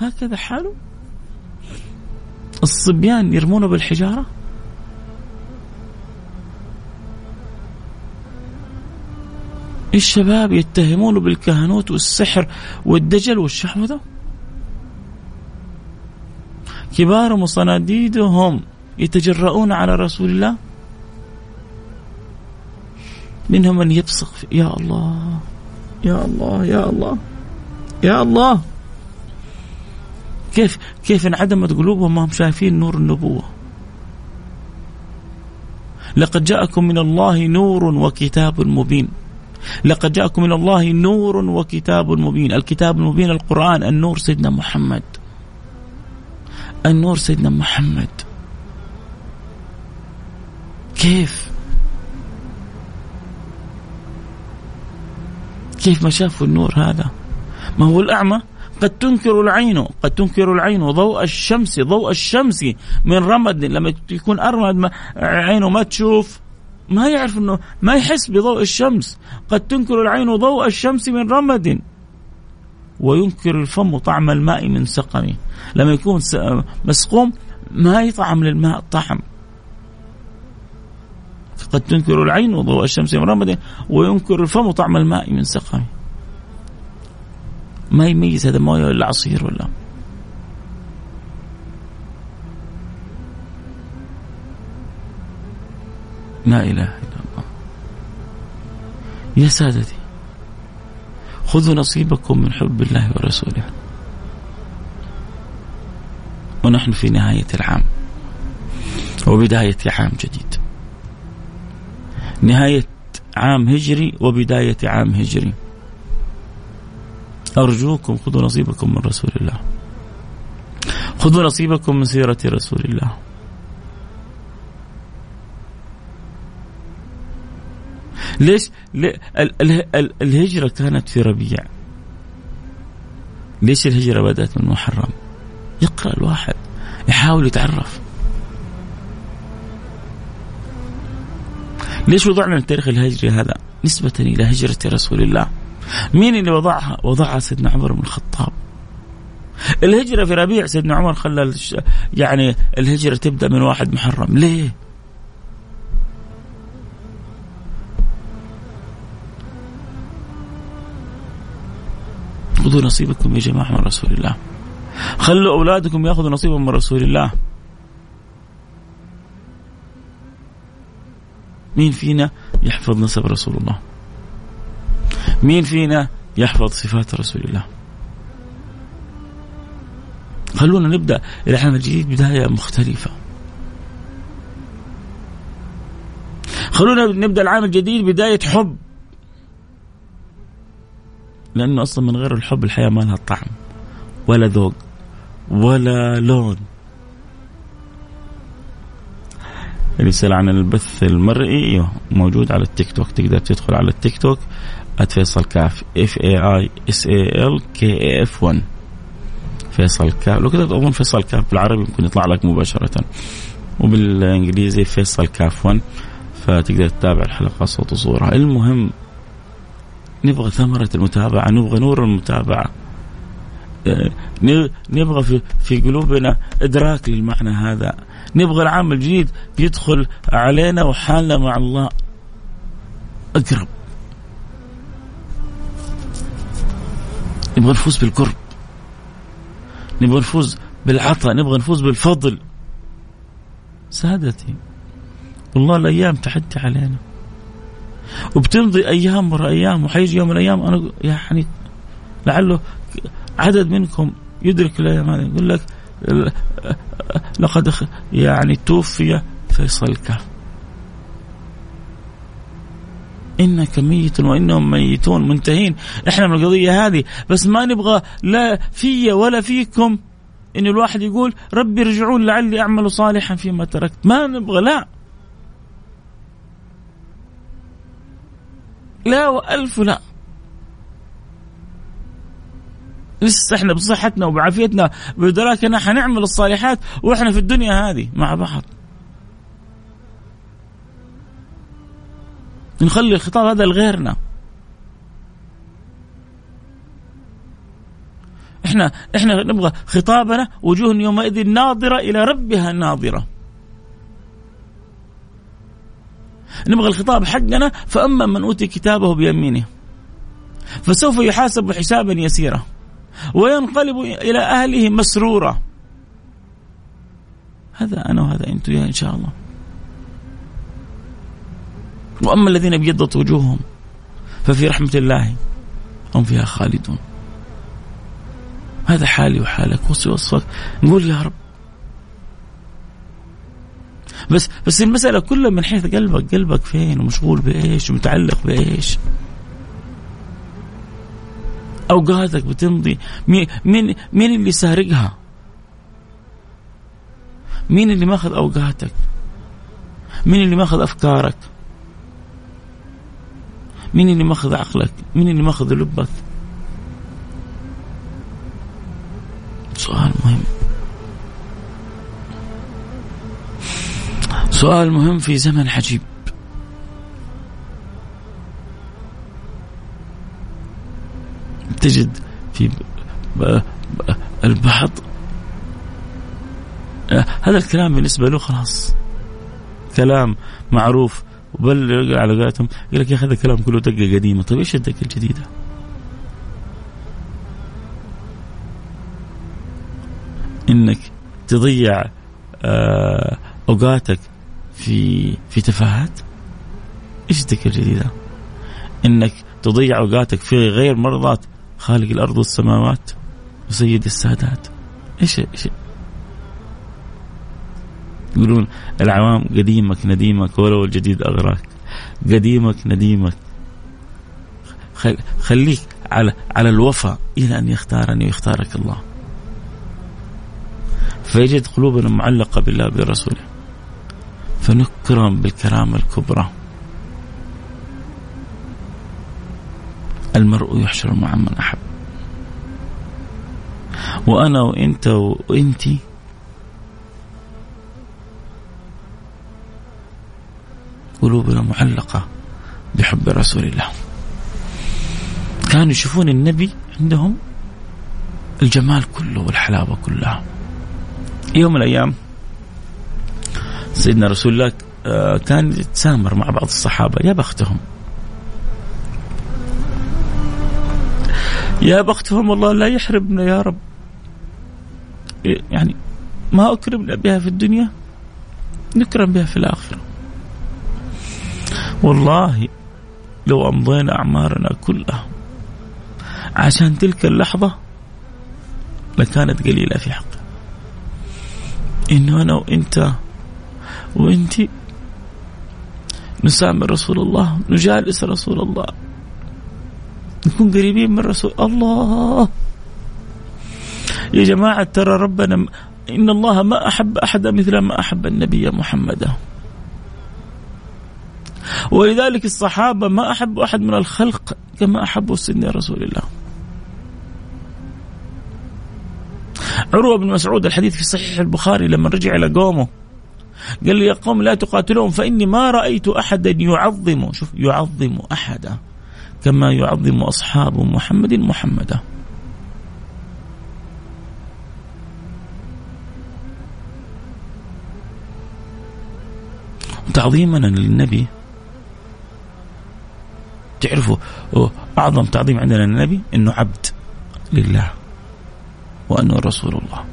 هكذا 0.00 0.36
حاله. 0.36 0.74
الصبيان 2.62 3.32
يرمونه 3.32 3.66
بالحجارة. 3.66 4.26
الشباب 9.94 10.52
يتهمونه 10.52 11.20
بالكهنوت 11.20 11.90
والسحر 11.90 12.48
والدجل 12.86 13.38
والشحوذة 13.38 14.00
كبارهم 16.98 17.42
وصناديدهم 17.42 18.62
يتجرؤون 18.98 19.72
على 19.72 19.94
رسول 19.94 20.30
الله. 20.30 20.56
منهم 23.50 23.76
من 23.76 23.90
يبصق 23.92 24.32
يا 24.52 24.76
الله. 24.76 25.38
يا 26.04 26.24
الله 26.24 26.64
يا 26.64 26.90
الله. 26.90 27.18
يا 28.02 28.22
الله. 28.22 28.60
كيف 30.54 30.78
كيف 31.04 31.26
انعدمت 31.26 31.72
قلوبهم 31.72 32.14
ما 32.14 32.24
هم 32.24 32.30
شايفين 32.30 32.78
نور 32.78 32.96
النبوة. 32.96 33.42
لقد 36.16 36.44
جاءكم 36.44 36.84
من 36.84 36.98
الله 36.98 37.46
نور 37.46 37.84
وكتاب 37.84 38.60
مبين. 38.60 39.08
لقد 39.84 40.12
جاءكم 40.12 40.42
من 40.42 40.52
الله 40.52 40.92
نور 40.92 41.36
وكتاب 41.36 42.10
مبين. 42.10 42.52
الكتاب 42.52 42.98
المبين 42.98 43.30
القرآن 43.30 43.82
النور 43.82 44.18
سيدنا 44.18 44.50
محمد. 44.50 45.02
النور 46.86 47.16
سيدنا 47.16 47.50
محمد. 47.50 48.08
كيف؟ 50.94 51.55
كيف 55.86 56.02
ما 56.02 56.10
شافوا 56.10 56.46
النور 56.46 56.72
هذا؟ 56.76 57.10
ما 57.78 57.86
هو 57.86 58.00
الأعمى؟ 58.00 58.42
قد 58.82 58.90
تنكر 58.90 59.40
العين 59.40 59.78
قد 60.02 60.10
تنكر 60.10 60.52
العين 60.52 60.90
ضوء 60.90 61.22
الشمس 61.22 61.80
ضوء 61.80 62.10
الشمس 62.10 62.64
من 63.04 63.16
رمد 63.16 63.64
لما 63.64 63.94
يكون 64.10 64.40
أرمد 64.40 64.90
عينه 65.16 65.68
ما 65.68 65.82
تشوف 65.82 66.40
ما 66.88 67.08
يعرف 67.08 67.38
انه 67.38 67.58
ما 67.82 67.94
يحس 67.94 68.30
بضوء 68.30 68.60
الشمس. 68.60 69.18
قد 69.50 69.60
تنكر 69.60 70.02
العين 70.02 70.36
ضوء 70.36 70.66
الشمس 70.66 71.08
من 71.08 71.30
رمد. 71.30 71.80
وينكر 73.00 73.60
الفم 73.60 73.98
طعم 73.98 74.30
الماء 74.30 74.68
من 74.68 74.84
سقمه 74.84 75.34
لما 75.74 75.92
يكون 75.92 76.20
مسقوم 76.84 77.32
ما 77.70 78.02
يطعم 78.02 78.44
للماء 78.44 78.80
طعم. 78.90 79.18
قد 81.72 81.80
تنكر 81.80 82.22
العين 82.22 82.54
وضوء 82.54 82.84
الشمس 82.84 83.14
من 83.14 83.22
رمد 83.22 83.58
وينكر 83.90 84.42
الفم 84.42 84.70
طعم 84.70 84.96
الماء 84.96 85.32
من 85.32 85.44
سقمه 85.44 85.84
ما 87.90 88.06
يميز 88.06 88.46
هذا 88.46 88.58
مويه 88.58 88.86
ولا 88.86 89.06
عصير 89.06 89.44
ولا؟ 89.44 89.68
لا 96.46 96.62
إله 96.62 96.70
إلا 96.70 97.18
الله. 97.24 97.44
يا 99.36 99.48
سادتي 99.48 99.94
خذوا 101.46 101.74
نصيبكم 101.74 102.38
من 102.38 102.52
حب 102.52 102.82
الله 102.82 103.10
ورسوله. 103.16 103.64
ونحن 106.64 106.90
في 106.90 107.10
نهاية 107.10 107.46
العام 107.54 107.82
وبداية 109.26 109.76
عام 109.86 110.12
جديد. 110.20 110.55
نهاية 112.42 112.86
عام 113.36 113.68
هجري 113.68 114.14
وبداية 114.20 114.76
عام 114.84 115.14
هجري. 115.14 115.52
أرجوكم 117.58 118.16
خذوا 118.16 118.42
نصيبكم 118.42 118.90
من 118.90 118.98
رسول 118.98 119.30
الله. 119.40 119.60
خذوا 121.18 121.42
نصيبكم 121.42 121.96
من 121.96 122.04
سيرة 122.04 122.36
رسول 122.46 122.80
الله. 122.84 123.16
ليش؟ 128.40 128.70
الهجرة 130.22 130.68
كانت 130.68 131.08
في 131.08 131.22
ربيع. 131.22 131.58
ليش 133.62 133.86
الهجرة 133.86 134.22
بدأت 134.22 134.58
من 134.58 134.68
محرم؟ 134.68 135.08
يقرأ 135.82 136.16
الواحد 136.16 136.54
يحاول 137.08 137.46
يتعرف. 137.46 138.00
ليش 142.08 142.26
وضعنا 142.26 142.56
التاريخ 142.56 142.88
الهجري 142.88 143.30
هذا 143.30 143.54
نسبة 143.84 144.12
إلى 144.20 144.44
هجرة 144.44 144.78
رسول 144.86 145.22
الله 145.22 145.46
مين 146.14 146.34
اللي 146.34 146.50
وضعها؟ 146.50 146.96
وضعها 147.04 147.38
سيدنا 147.38 147.70
عمر 147.70 147.92
بن 147.92 148.00
الخطاب. 148.00 148.52
الهجرة 149.82 150.24
في 150.24 150.34
ربيع 150.34 150.66
سيدنا 150.66 150.94
عمر 150.96 151.14
خلى 151.14 151.52
يعني 152.14 152.56
الهجرة 152.78 153.16
تبدأ 153.16 153.48
من 153.48 153.62
واحد 153.62 153.94
محرم، 153.94 154.38
ليه؟ 154.38 154.74
خذوا 162.64 162.82
نصيبكم 162.82 163.34
يا 163.34 163.40
جماعة 163.40 163.72
من 163.72 163.78
رسول 163.78 164.12
الله. 164.12 164.36
خلوا 165.18 165.54
أولادكم 165.54 166.06
ياخذوا 166.06 166.30
نصيبهم 166.30 166.62
من 166.62 166.68
رسول 166.68 167.02
الله. 167.02 167.32
مين 171.76 171.92
فينا 171.92 172.30
يحفظ 172.62 172.98
نسب 172.98 173.26
رسول 173.26 173.56
الله؟ 173.56 173.78
مين 175.42 175.64
فينا 175.64 176.08
يحفظ 176.36 176.70
صفات 176.70 177.14
رسول 177.14 177.42
الله؟ 177.42 177.64
خلونا 180.56 180.88
نبدأ. 180.88 181.20
العام 181.48 181.74
الجديد 181.74 182.08
بداية 182.08 182.46
مختلفة. 182.46 183.10
خلونا 186.70 187.26
نبدأ 187.26 187.42
العام 187.42 187.64
الجديد 187.64 188.04
بداية 188.04 188.38
حب. 188.38 188.76
لأنه 191.54 191.82
أصلا 191.82 192.04
من 192.04 192.16
غير 192.16 192.34
الحب 192.34 192.64
الحياة 192.64 192.88
ما 192.88 193.00
لها 193.00 193.16
طعم. 193.16 193.46
ولا 194.26 194.46
ذوق 194.46 194.74
ولا 195.50 196.20
لون. 196.20 196.56
رسالة 200.00 200.36
عن 200.36 200.48
البث 200.48 201.02
المرئي 201.02 201.86
موجود 202.10 202.52
على 202.52 202.62
التيك 202.62 202.92
توك. 202.92 203.10
تقدر 203.10 203.38
تدخل 203.38 203.74
على 203.74 203.88
التيك 203.88 204.18
توك 204.18 204.38
فيصل 205.08 205.44
كاف 205.44 205.84
F 205.96 206.18
A 206.24 206.38
I 206.38 206.70
S 206.88 207.06
A 207.06 207.46
L 207.46 207.60
K 207.74 208.22
F 208.22 208.42
1 208.42 208.62
فيصل 209.70 210.12
كاف. 210.12 210.40
لو 210.40 210.50
كتبت 210.50 210.72
اظن 210.72 210.90
فيصل 210.90 211.22
كاف 211.22 211.50
بالعربي 211.50 211.80
ممكن 211.80 212.04
يطلع 212.04 212.24
لك 212.26 212.44
مباشرة. 212.44 213.04
وبالإنجليزي 213.80 214.84
فيصل 214.84 215.26
كاف 215.26 215.66
1 215.66 215.80
فتقدر 216.46 216.88
تتابع 216.88 217.22
الحلقة 217.22 217.64
صوت 217.64 217.92
وصورة. 217.92 218.32
المهم 218.32 218.90
نبغى 220.24 220.50
ثمرة 220.50 220.88
المتابعة 220.94 221.50
نبغى 221.50 221.78
نور 221.78 222.04
المتابعة. 222.04 222.70
آه، 223.86 224.10
نبغى 224.90 225.22
في 225.22 225.40
في 225.64 225.80
قلوبنا 225.80 226.36
إدراك 226.62 227.08
للمعنى 227.08 227.50
هذا. 227.50 228.05
نبغى 228.36 228.62
العام 228.62 228.92
الجديد 228.92 229.30
يدخل 229.58 230.06
علينا 230.32 230.82
وحالنا 230.82 231.38
مع 231.38 231.56
الله. 231.56 231.88
اقرب. 233.36 233.68
نبغى 237.58 237.70
نفوز 237.70 237.96
بالقرب. 237.96 238.34
نبغى 240.02 240.18
نفوز 240.18 240.58
بالعطاء. 240.86 241.34
نبغى 241.34 241.58
نفوز 241.58 241.80
بالفضل. 241.80 242.38
سادتي 243.90 244.54
والله 245.54 245.76
الأيام 245.76 246.14
تحدي 246.14 246.58
علينا. 246.58 246.96
وبتمضي 248.36 248.88
أيام 248.88 249.32
ورا 249.32 249.48
أيام 249.48 249.84
وحيجي 249.84 250.16
يوم 250.16 250.28
من 250.28 250.36
الأيام 250.36 250.62
أنا 250.62 250.90
يعني 251.00 251.46
لعله 252.26 252.60
عدد 253.38 253.70
منكم 253.70 254.12
يدرك 254.42 254.80
الأيام 254.80 255.10
يقول 255.10 255.48
لك 255.48 255.60
لقد 257.40 257.72
يعني 258.12 258.56
توفي 258.56 259.20
فيصل 259.50 259.86
الكاف 259.86 260.24
إنك 263.40 263.78
ميت 263.78 264.20
وإنهم 264.20 264.70
ميتون 264.70 265.28
منتهين. 265.28 265.76
إحنا 266.08 266.26
من 266.26 266.34
القضية 266.34 266.86
هذه 266.86 267.04
بس 267.30 267.46
ما 267.46 267.64
نبغى 267.64 268.02
لا 268.22 268.56
في 268.72 269.12
ولا 269.12 269.40
فيكم. 269.40 269.98
إن 270.56 270.66
الواحد 270.66 271.02
يقول 271.02 271.34
ربي 271.54 271.82
ارجعون 271.82 272.26
لعلي 272.26 272.60
أعمل 272.60 272.90
صالحا 272.90 273.34
فيما 273.34 273.64
تركت. 273.64 273.96
ما 274.04 274.26
نبغى 274.26 274.60
لا. 274.60 274.88
لا 279.06 279.28
وألف 279.28 279.78
لا. 279.78 280.00
لسه 283.22 283.56
إحنا 283.56 283.72
بصحتنا 283.72 284.26
وبعافيتنا 284.26 284.90
بدراكنا 285.16 285.78
حنعمل 285.78 286.18
الصالحات 286.22 286.78
وإحنا 287.02 287.30
في 287.30 287.38
الدنيا 287.38 287.90
هذه 287.90 288.08
مع 288.14 288.34
بعض. 288.34 288.62
نخلي 292.82 293.14
الخطاب 293.14 293.46
هذا 293.46 293.64
لغيرنا. 293.64 294.16
إحنا 298.66 298.92
إحنا 299.16 299.42
نبغى 299.42 299.72
خطابنا 299.86 300.48
وجوه 300.62 300.94
يومئذ 300.94 301.48
ناظرة 301.48 301.98
إلى 301.98 302.24
ربها 302.24 302.72
ناظرة. 302.72 303.26
نبغى 306.68 306.88
الخطاب 306.88 307.24
حقنا 307.24 307.68
فأما 307.68 308.26
من 308.26 308.42
أوتي 308.42 308.66
كتابه 308.66 309.14
بيمينه 309.14 309.64
فسوف 310.82 311.18
يحاسب 311.18 311.72
حسابا 311.72 312.12
يسيرا. 312.12 312.75
وينقلب 313.34 313.96
إلى 314.00 314.38
أهله 314.38 314.90
مسرورا. 314.90 315.60
هذا 317.72 318.10
أنا 318.10 318.22
وهذا 318.22 318.46
أنتم 318.46 318.72
يا 318.72 318.84
إن 318.84 318.92
شاء 318.92 319.14
الله. 319.14 319.32
وأما 322.22 322.50
الذين 322.50 322.74
ابيضت 322.74 323.16
وجوههم 323.16 323.58
ففي 324.44 324.68
رحمة 324.68 324.90
الله 324.94 325.34
هم 326.14 326.24
فيها 326.24 326.44
خالدون. 326.44 326.98
هذا 328.86 329.06
حالي 329.06 329.40
وحالك. 329.40 329.90
وصفك 329.90 330.42
نقول 330.82 331.10
يا 331.10 331.22
رب. 331.22 331.32
بس 334.30 334.48
بس 334.66 334.82
المسألة 334.82 335.20
كلها 335.20 335.50
من 335.50 335.64
حيث 335.64 335.86
قلبك 335.86 336.34
قلبك 336.34 336.64
فين؟ 336.64 337.00
ومشغول 337.00 337.40
بإيش؟ 337.40 337.90
ومتعلق 337.90 338.38
بإيش؟ 338.44 338.98
أوقاتك 341.90 342.44
بتمضي 342.44 342.98
مين 343.28 343.46
مين, 344.12 344.34
اللي 344.34 344.52
سارقها؟ 344.52 345.16
مين 347.70 347.90
اللي 347.90 348.06
ماخذ 348.06 348.32
أوقاتك؟ 348.34 348.92
مين 350.26 350.42
اللي 350.42 350.56
ماخذ 350.56 350.80
أفكارك؟ 350.80 351.36
مين 353.94 354.08
اللي 354.08 354.24
ماخذ 354.24 354.54
عقلك؟ 354.54 354.92
مين 355.14 355.28
اللي 355.28 355.42
ماخذ 355.42 355.74
لبك؟ 355.74 356.08
سؤال 359.76 360.12
مهم 360.24 360.42
سؤال 364.50 364.90
مهم 364.92 365.18
في 365.18 365.38
زمن 365.38 365.68
عجيب 365.68 366.00
تجد 371.80 372.18
في 372.52 372.70
البعض 374.44 374.90
هذا 377.42 377.58
الكلام 377.58 377.94
بالنسبة 377.94 378.28
له 378.28 378.38
خلاص. 378.38 378.94
كلام 379.96 380.36
معروف. 380.72 381.22
وبل 381.54 382.14
على 382.18 382.42
قولتهم 382.42 382.68
يقول 382.92 383.00
لك 383.00 383.10
يا 383.10 383.16
أخي 383.16 383.26
هذا 383.26 383.32
الكلام 383.32 383.56
كله 383.56 383.80
دقة 383.80 384.14
قديمة. 384.16 384.42
طيب 384.42 384.58
إيش 384.58 384.74
الدقة 384.74 385.02
الجديدة؟ 385.02 385.42
إنك 390.70 390.98
تضيع 391.48 392.04
آه، 392.64 393.38
أوقاتك 393.68 394.18
في 394.74 395.32
في 395.50 395.60
تفاهات؟ 395.60 396.20
إيش 397.30 397.42
الدقة 397.42 397.66
الجديدة؟ 397.66 398.10
إنك 399.04 399.32
تضيع 399.62 399.98
أوقاتك 399.98 400.40
في 400.40 400.68
غير 400.68 400.94
مرضات. 400.96 401.44
خالق 401.78 402.10
الأرض 402.10 402.38
والسماوات 402.38 403.10
وسيد 403.70 404.04
السادات. 404.04 404.68
إيش 405.22 405.38
إيش؟ 405.38 405.68
يقولون 408.36 408.66
العوام 409.00 409.44
قديمك 409.44 410.06
نديمك 410.06 410.58
ولو 410.58 410.84
الجديد 410.84 411.22
أغراك. 411.22 411.68
قديمك 412.24 412.76
نديمك. 412.86 413.36
خليك 415.40 415.80
على 416.10 416.32
على 416.56 416.68
الوفاء 416.68 417.18
إلى 417.38 417.58
أن 417.58 417.68
يختارني 417.68 418.24
ويختارك 418.24 418.76
الله. 418.76 419.00
فيجد 421.24 421.66
قلوبنا 421.66 422.08
معلقة 422.08 422.60
بالله 422.60 422.88
برسوله 422.88 423.40
فنكرم 424.60 425.36
بالكرامة 425.36 425.96
الكبرى. 425.96 426.50
المرء 430.36 430.80
يحشر 430.80 431.14
مع 431.14 431.34
من 431.34 431.54
أحب. 431.58 431.78
وأنا 434.26 434.60
وإنت 434.62 435.06
وانتي 435.48 435.98
قلوبنا 441.22 441.62
معلقة 441.62 442.26
بحب 442.94 443.28
رسول 443.28 443.64
الله. 443.64 443.88
كانوا 445.70 445.90
يشوفون 445.90 446.28
النبي 446.28 446.70
عندهم 447.00 447.36
الجمال 448.62 449.12
كله 449.12 449.40
والحلاوة 449.40 449.98
كلها. 450.06 450.42
يوم 451.54 451.72
من 451.72 451.82
الأيام 451.82 452.14
سيدنا 453.94 454.26
رسول 454.26 454.52
الله 454.52 454.72
آه، 455.06 455.36
كان 455.36 455.72
يتسامر 455.72 456.34
مع 456.34 456.50
بعض 456.50 456.62
الصحابة 456.62 457.16
يا 457.24 457.32
بختهم. 457.32 457.78
يا 461.86 462.02
بختهم 462.02 462.50
والله 462.50 462.72
لا 462.72 462.86
يحرمنا 462.86 463.42
يا 463.42 463.62
رب. 463.62 463.78
يعني 465.70 465.96
ما 466.52 466.72
أكرمنا 466.72 467.14
بها 467.14 467.38
في 467.38 467.46
الدنيا 467.46 467.88
نكرم 468.96 469.32
بها 469.32 469.44
في 469.44 469.56
الآخرة. 469.56 469.98
والله 472.02 472.68
لو 473.46 473.68
أمضينا 473.68 474.18
أعمارنا 474.18 474.70
كلها 474.80 475.26
عشان 476.56 476.98
تلك 476.98 477.26
اللحظة 477.26 477.74
لكانت 479.18 479.62
قليلة 479.62 479.96
في 479.98 480.12
حقه 480.12 480.38
إنه 482.10 482.42
أنا 482.42 482.54
وإنت 482.54 483.12
وإنتي 484.16 484.68
نسامر 486.44 486.90
رسول 486.90 487.18
الله 487.18 487.58
نجالس 487.70 488.24
رسول 488.24 488.60
الله. 488.60 488.86
نكون 490.46 490.70
قريبين 490.70 491.10
من 491.10 491.18
رسول 491.18 491.52
الله. 491.60 492.48
يا 494.34 494.44
جماعة 494.44 494.84
ترى 494.84 495.16
ربنا 495.16 495.66
إن 496.10 496.30
الله 496.30 496.62
ما 496.62 496.88
أحب 496.88 497.18
أحدا 497.18 497.50
مثل 497.50 497.78
ما 497.78 498.00
أحب 498.00 498.26
النبي 498.26 498.70
محمدا 498.70 499.30
ولذلك 501.90 502.44
الصحابة 502.44 503.08
ما 503.08 503.30
أحبوا 503.30 503.64
أحد 503.64 503.80
من 503.80 503.94
الخلق 503.94 504.56
كما 504.80 505.02
أحبوا 505.02 505.36
سيدنا 505.36 505.70
رسول 505.70 506.02
الله. 506.02 506.22
عروة 509.94 510.18
بن 510.18 510.26
مسعود 510.26 510.66
الحديث 510.66 510.96
في 510.96 511.04
صحيح 511.04 511.38
البخاري 511.38 511.88
لما 511.88 512.08
رجع 512.08 512.34
إلى 512.34 512.48
قومه 512.48 512.88
قال 513.86 513.96
لي 513.96 514.06
يا 514.06 514.14
قوم 514.14 514.42
لا 514.42 514.54
تقاتلون 514.54 515.10
فإني 515.10 515.46
ما 515.46 515.70
رأيت 515.70 516.08
أحدا 516.08 516.50
يعظم 516.50 517.32
شوف 517.32 517.48
يعظم 517.54 518.18
أحدا. 518.32 518.76
كما 519.46 519.72
يعظم 519.72 520.22
أصحاب 520.22 520.74
محمد 520.78 521.34
محمدا 521.34 522.00
تعظيمنا 530.14 530.66
للنبي. 530.66 531.26
تعرفوا 533.80 534.16
أعظم 534.98 535.24
تعظيم 535.24 535.58
عندنا 535.58 535.86
للنبي 535.86 536.20
أنه 536.34 536.52
عبد 536.52 536.86
لله 537.52 537.90
وأنه 539.08 539.34
رسول 539.38 539.74
الله. 539.74 540.04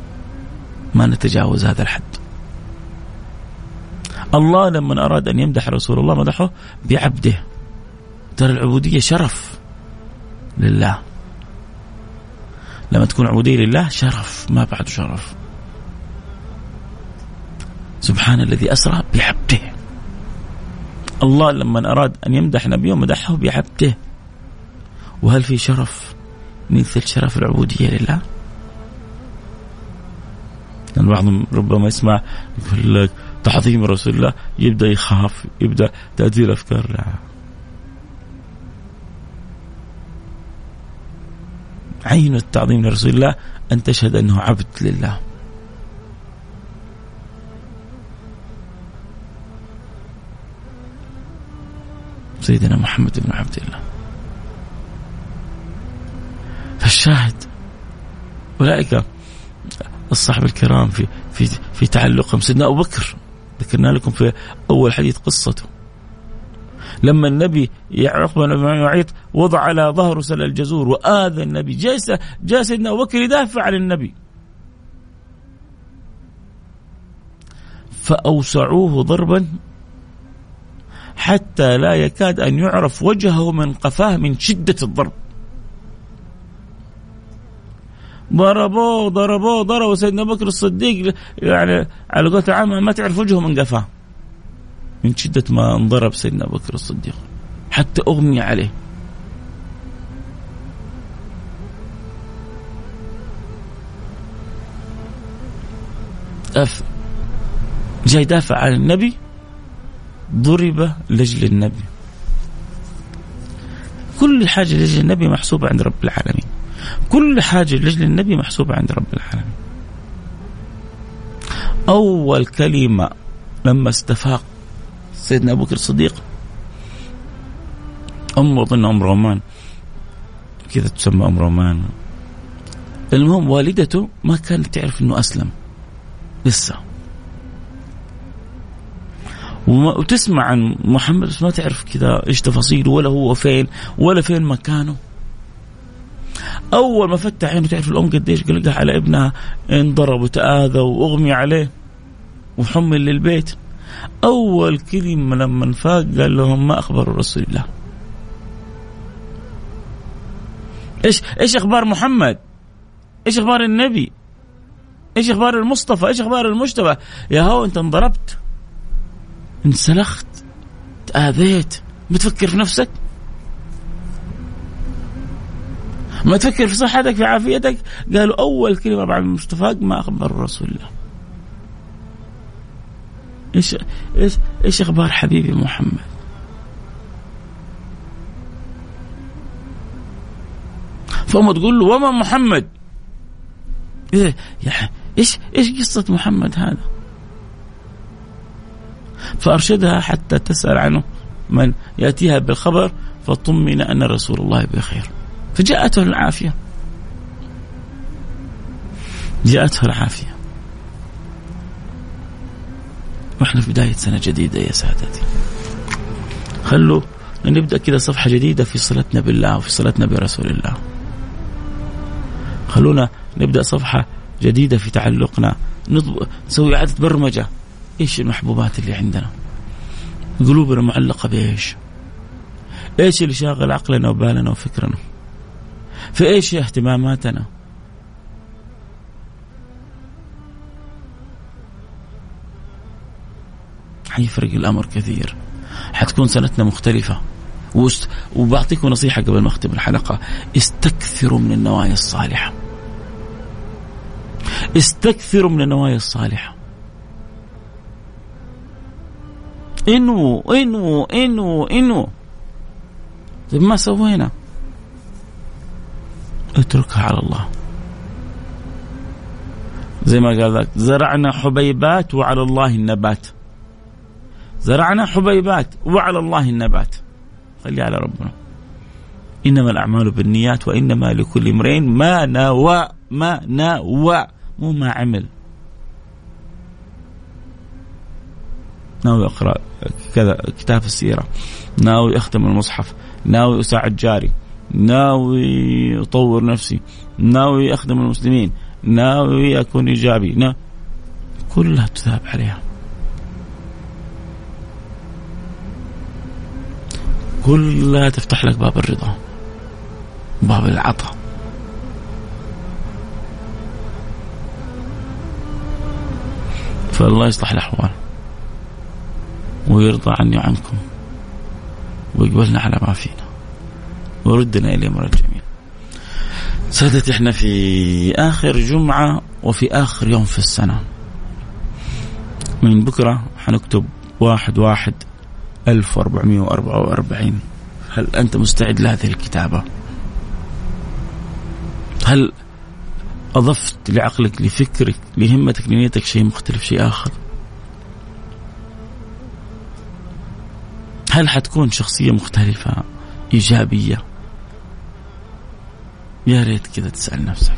ما 0.94 1.06
نتجاوز 1.08 1.66
هذا 1.66 1.82
الحد. 1.82 2.02
الله 4.34 4.70
لما 4.70 5.06
أراد 5.06 5.28
أن 5.28 5.40
يمدح 5.40 5.70
رسول 5.70 6.00
الله 6.00 6.16
مدحه 6.16 6.52
بعبده. 6.86 7.44
ترى 8.38 8.52
العبودية 8.52 9.00
شرف 9.00 9.60
لله. 10.58 11.00
لما 12.92 13.06
تكون 13.06 13.28
عبودية 13.28 13.58
لله 13.58 13.90
شرف 13.90 14.52
ما 14.52 14.64
بعد 14.64 14.88
شرف. 14.88 15.36
سبحان 18.02 18.42
الذي 18.42 18.74
أسرى 18.74 19.04
بعبده 19.14 19.74
الله 21.24 21.52
لما 21.52 21.92
أراد 21.92 22.18
أن 22.28 22.34
يمدح 22.34 22.68
نبيه 22.68 22.96
مدحه 22.96 23.36
بعبده 23.36 23.98
وهل 25.22 25.44
في 25.44 25.58
شرف 25.58 26.16
مثل 26.70 27.08
شرف 27.08 27.38
العبودية 27.38 27.90
لله؟ 27.90 28.20
لأن 30.98 31.08
بعضهم 31.08 31.48
ربما 31.54 31.88
يسمع 31.88 32.22
يقول 32.58 32.96
لك 32.96 33.12
تعظيم 33.44 33.84
رسول 33.84 34.16
الله 34.16 34.34
يبدأ 34.60 34.88
يخاف 34.88 35.46
يبدأ 35.62 35.90
تأتي 36.18 36.44
الأفكار 36.44 36.92
لا 36.92 37.06
عين 42.06 42.36
التعظيم 42.36 42.86
لرسول 42.86 43.10
الله 43.10 43.36
أن 43.72 43.84
تشهد 43.84 44.16
أنه 44.16 44.40
عبد 44.40 44.66
لله. 44.82 45.20
سيدنا 52.42 52.78
محمد 52.78 53.20
بن 53.20 53.32
عبد 53.32 53.58
الله. 53.58 53.80
فالشاهد 56.80 57.44
أولئك 58.62 59.04
الصحابة 60.12 60.46
الكرام 60.46 60.90
في 60.90 61.08
في 61.34 61.50
في 61.74 61.88
تعلقهم. 61.88 62.42
سيدنا 62.42 62.66
أبو 62.66 62.76
بكر 62.76 63.16
ذكرنا 63.62 63.88
لكم 63.88 64.12
في 64.12 64.34
أول 64.70 64.94
حديث 64.94 65.18
قصته. 65.18 65.64
لما 67.04 67.28
النبي 67.28 67.70
عقبة 67.98 68.46
بن 68.48 68.82
معيط 68.82 69.14
وضع 69.34 69.60
على 69.60 69.94
ظهره 69.96 70.22
سل 70.22 70.42
الجزور 70.42 70.88
وآذى 70.88 71.44
النبي. 71.44 71.74
جاء 71.74 71.98
جاء 72.44 72.62
سيدنا 72.62 72.90
أبو 72.90 73.04
بكر 73.04 73.18
يدافع 73.18 73.62
عن 73.64 73.74
النبي. 73.74 74.14
فأوسعوه 77.92 79.04
ضربا 79.04 79.48
حتى 81.16 81.78
لا 81.78 81.94
يكاد 81.94 82.40
أن 82.40 82.60
يعرف 82.60 83.04
وجهه 83.04 83.52
من 83.52 83.74
قفاه 83.74 84.18
من 84.18 84.40
شدة 84.40 84.76
الضرب. 84.84 85.12
ضربوه 88.34 89.10
ضربوه 89.10 89.64
ضربوا 89.64 89.96
سيدنا 89.96 90.24
بكر 90.24 90.48
الصديق 90.48 91.16
يعني 91.38 91.88
على 92.10 92.30
قولة 92.30 92.44
العامة 92.48 92.80
ما 92.80 92.92
تعرف 92.92 93.20
وجهه 93.20 93.40
من 93.40 93.60
قفاه. 93.60 93.88
من 95.04 95.16
شدة 95.16 95.44
ما 95.50 95.76
انضرب 95.76 96.14
سيدنا 96.14 96.46
بكر 96.46 96.74
الصديق. 96.74 97.16
حتى 97.72 98.02
أغمي 98.08 98.42
عليه. 98.42 98.72
أف 106.56 106.84
جاي 108.06 108.22
يدافع 108.22 108.58
عن 108.58 108.74
النبي. 108.74 109.14
ضرب 110.36 110.92
لجل 111.10 111.46
النبي. 111.46 111.84
كل 114.20 114.48
حاجة 114.48 114.74
لجل 114.74 115.00
النبي 115.00 115.28
محسوبة 115.28 115.68
عند 115.68 115.82
رب 115.82 116.04
العالمين. 116.04 116.46
كل 117.10 117.42
حاجة 117.42 117.76
لجل 117.76 118.04
النبي 118.04 118.36
محسوبة 118.36 118.76
عند 118.76 118.92
رب 118.92 119.14
العالمين. 119.14 119.54
أول 121.90 122.46
كلمة 122.46 123.10
لما 123.66 123.90
استفاق 123.90 124.44
سيدنا 125.24 125.52
أبو 125.52 125.64
بكر 125.64 125.76
الصديق. 125.76 126.16
أم 128.38 128.60
أظن 128.60 128.86
أم 128.86 129.04
رومان. 129.04 129.40
كذا 130.74 130.88
تسمى 130.88 131.26
أم 131.26 131.40
رومان. 131.40 131.84
المهم 133.14 133.50
والدته 133.50 134.10
ما 134.24 134.36
كانت 134.36 134.68
تعرف 134.68 135.02
أنه 135.02 135.20
أسلم. 135.20 135.50
لسه. 136.46 136.76
وتسمع 139.68 140.44
عن 140.44 140.76
محمد 140.84 141.28
بس 141.28 141.42
ما 141.42 141.50
تعرف 141.50 141.84
كذا 141.84 142.28
إيش 142.28 142.42
تفاصيله 142.42 142.92
ولا 142.92 143.10
هو 143.10 143.34
فين 143.34 143.68
ولا 143.98 144.22
فين 144.22 144.44
مكانه. 144.44 144.96
أول 146.74 147.10
ما 147.10 147.16
فتح 147.16 147.54
عينه 147.54 147.68
تعرف 147.68 147.90
الأم 147.90 148.10
قديش 148.10 148.44
قلقها 148.44 148.74
على 148.74 148.98
ابنها 148.98 149.34
انضرب 149.72 150.22
وتاذى 150.22 150.80
وأغمي 150.80 151.34
عليه 151.34 151.70
وحمل 152.58 153.06
للبيت. 153.06 153.56
أول 154.24 154.80
كلمة 154.80 155.36
لما 155.36 155.72
فاق 155.72 156.06
قال 156.18 156.38
لهم 156.38 156.68
ما 156.68 156.80
اخبروا 156.80 157.16
رسول 157.16 157.44
الله 157.44 157.66
إيش 161.06 161.22
إيش 161.40 161.56
أخبار 161.56 161.86
محمد؟ 161.86 162.38
إيش 163.28 163.40
أخبار 163.40 163.64
النبي؟ 163.64 164.12
إيش 165.18 165.30
أخبار 165.30 165.60
المصطفى؟ 165.60 166.08
إيش 166.08 166.22
أخبار 166.22 166.46
المجتبى؟ 166.46 166.96
يا 167.32 167.42
هو 167.42 167.66
أنت 167.66 167.78
انضربت. 167.78 168.38
انسلخت. 169.66 170.28
تآذيت. 171.08 171.82
بتفكر 172.12 172.48
في 172.48 172.58
نفسك؟ 172.58 172.90
ما 176.26 176.38
تفكر 176.38 176.68
في 176.68 176.76
صحتك 176.76 177.16
في 177.16 177.24
عافيتك؟ 177.24 177.78
قالوا 178.14 178.42
أول 178.42 178.78
كلمة 178.78 179.06
بعد 179.06 179.22
المستفاق 179.22 179.78
ما 179.82 180.00
أخبر 180.00 180.32
رسول 180.32 180.68
الله 180.68 181.03
إيش 183.56 183.76
إيش 184.18 184.38
إيش 184.66 184.82
أخبار 184.82 185.10
حبيبي 185.12 185.52
محمد؟ 185.52 186.00
فأم 191.28 191.52
تقول 191.52 191.80
له 191.80 191.86
وما 191.86 192.12
محمد؟ 192.12 192.68
إيه 194.14 194.36
إيش 195.18 195.40
إيش 195.56 195.80
قصة 195.80 196.06
محمد 196.10 196.54
هذا؟ 196.58 196.94
فأرشدها 199.40 200.00
حتى 200.00 200.40
تسأل 200.40 200.78
عنه 200.78 201.04
من 201.50 201.74
يأتيها 201.98 202.40
بالخبر 202.40 202.92
فطمن 203.28 203.82
أن 203.82 204.04
رسول 204.04 204.40
الله 204.40 204.66
بخير 204.74 205.04
فجاءته 205.56 206.04
العافية 206.04 206.54
جاءته 209.46 209.86
العافية 209.86 210.33
وإحنا 213.42 213.62
في 213.62 213.72
بداية 213.72 213.94
سنة 213.94 214.22
جديدة 214.24 214.60
يا 214.60 214.72
سادتي. 214.72 215.22
خلوا 216.64 217.02
نبدأ 217.46 217.78
كذا 217.78 217.98
صفحة 217.98 218.30
جديدة 218.30 218.64
في 218.64 218.78
صلتنا 218.78 219.22
بالله 219.22 219.58
وفي 219.58 219.72
صلتنا 219.72 220.06
برسول 220.06 220.48
الله. 220.48 220.74
خلونا 222.70 223.10
نبدأ 223.38 223.62
صفحة 223.62 224.06
جديدة 224.42 224.78
في 224.78 224.92
تعلقنا. 224.92 225.56
نسوي 226.48 226.76
إعادة 226.76 226.94
برمجة. 227.00 227.48
إيش 228.02 228.20
المحبوبات 228.20 228.80
اللي 228.80 228.94
عندنا؟ 228.94 229.30
قلوبنا 230.40 230.82
معلقة 230.82 231.30
بإيش؟ 231.30 231.76
إيش 233.00 233.24
اللي 233.24 233.34
شاغل 233.34 233.72
عقلنا 233.72 234.10
وبالنا 234.10 234.50
وفكرنا؟ 234.50 234.98
في 236.14 236.26
إيش 236.28 236.56
اهتماماتنا؟ 236.56 237.46
حيفرق 244.14 244.52
الأمر 244.54 244.86
كثير. 244.86 245.36
حتكون 245.94 246.28
سنتنا 246.28 246.66
مختلفة. 246.66 247.22
وبعطيكم 248.36 248.88
نصيحة 248.88 249.22
قبل 249.22 249.40
ما 249.40 249.48
أختم 249.48 249.72
الحلقة. 249.72 250.20
استكثروا 250.58 251.40
من 251.40 251.52
النوايا 251.52 251.94
الصالحة. 251.94 252.54
استكثروا 254.78 255.50
من 255.50 255.62
النوايا 255.62 255.96
الصالحة. 255.96 256.56
إنو 259.88 260.42
إنو 260.42 261.04
إنو 261.04 261.64
إنو. 261.64 262.10
طيب 263.52 263.62
ما 263.62 263.76
سوينا 263.76 264.30
اتركها 266.56 267.04
على 267.04 267.20
الله. 267.20 267.48
زي 270.06 270.20
ما 270.20 270.30
قال 270.30 270.54
ذاك 270.54 270.68
زرعنا 270.76 271.32
حبيبات 271.32 272.14
وعلى 272.14 272.42
الله 272.42 272.68
النبات. 272.68 273.28
زرعنا 274.64 275.06
حبيبات 275.06 275.76
وعلى 275.86 276.20
الله 276.20 276.50
النبات. 276.50 276.96
خلي 277.64 277.82
على 277.82 277.98
ربنا. 277.98 278.32
إنما 279.46 279.72
الأعمال 279.72 280.12
بالنيات 280.12 280.68
وإنما 280.68 281.14
لكل 281.14 281.48
امرئ 281.48 281.80
ما 281.80 282.26
نوى 282.26 282.88
ما 283.12 283.42
نوى 283.48 284.28
مو 284.60 284.72
ما 284.72 284.92
عمل. 284.92 285.26
ناوي 289.06 289.26
أقرأ 289.26 289.54
كذا 290.16 290.38
كتاب 290.60 290.84
السيرة. 290.84 291.24
ناوي 291.84 292.18
أختم 292.18 292.46
المصحف. 292.46 292.94
ناوي 293.26 293.60
أساعد 293.60 293.96
جاري. 293.96 294.32
ناوي 294.72 296.02
أطور 296.02 296.46
نفسي. 296.46 296.80
ناوي 297.18 297.74
أخدم 297.74 298.00
المسلمين. 298.00 298.52
ناوي 298.84 299.60
أكون 299.60 299.88
إيجابي. 299.88 300.34
نا 300.34 300.56
كلها 301.56 301.88
تثاب 301.88 302.22
عليها. 302.26 302.60
كلها 307.46 308.10
تفتح 308.10 308.46
لك 308.46 308.58
باب 308.58 308.78
الرضا 308.78 309.16
باب 310.42 310.66
العطاء. 310.66 311.16
فالله 316.92 317.28
يصلح 317.28 317.52
الأحوال 317.52 317.90
ويرضى 319.68 320.12
عني 320.20 320.38
وعنكم 320.38 320.78
ويقبلنا 322.16 322.60
على 322.60 322.78
ما 322.82 322.94
فينا 322.94 323.24
ويردنا 324.26 324.74
إليه 324.74 324.90
مرة 324.90 325.08
جميل 325.08 325.42
سادتي 326.70 327.12
إحنا 327.12 327.32
في 327.32 328.16
آخر 328.16 328.58
جمعة 328.60 329.22
وفي 329.44 329.72
آخر 329.72 330.10
يوم 330.10 330.26
في 330.26 330.40
السنة. 330.40 330.80
من 332.64 332.84
بكرة 332.84 333.24
حنكتب 333.38 333.86
واحد 334.20 334.60
واحد 334.60 334.94
ألف 335.68 335.98
وأربعمائة 335.98 336.40
وأربعة 336.40 336.80
وأربعين. 336.80 337.40
هل 337.90 338.16
أنت 338.16 338.38
مستعد 338.38 338.80
لهذه 338.80 339.08
الكتابة؟ 339.08 339.64
هل 342.06 342.32
أضفت 343.36 343.90
لعقلك 343.90 344.42
لفكرك 344.42 344.96
لهمتك 345.18 345.68
لنيتك 345.68 346.06
شيء 346.06 346.24
مختلف 346.24 346.64
شيء 346.64 346.88
آخر؟ 346.88 347.12
هل 351.12 351.30
حتكون 351.30 351.72
شخصية 351.72 352.12
مختلفة 352.12 352.84
إيجابية؟ 353.34 353.98
يا 356.28 356.44
ريت 356.44 356.68
كذا 356.68 356.90
تسأل 356.90 357.26
نفسك. 357.26 357.54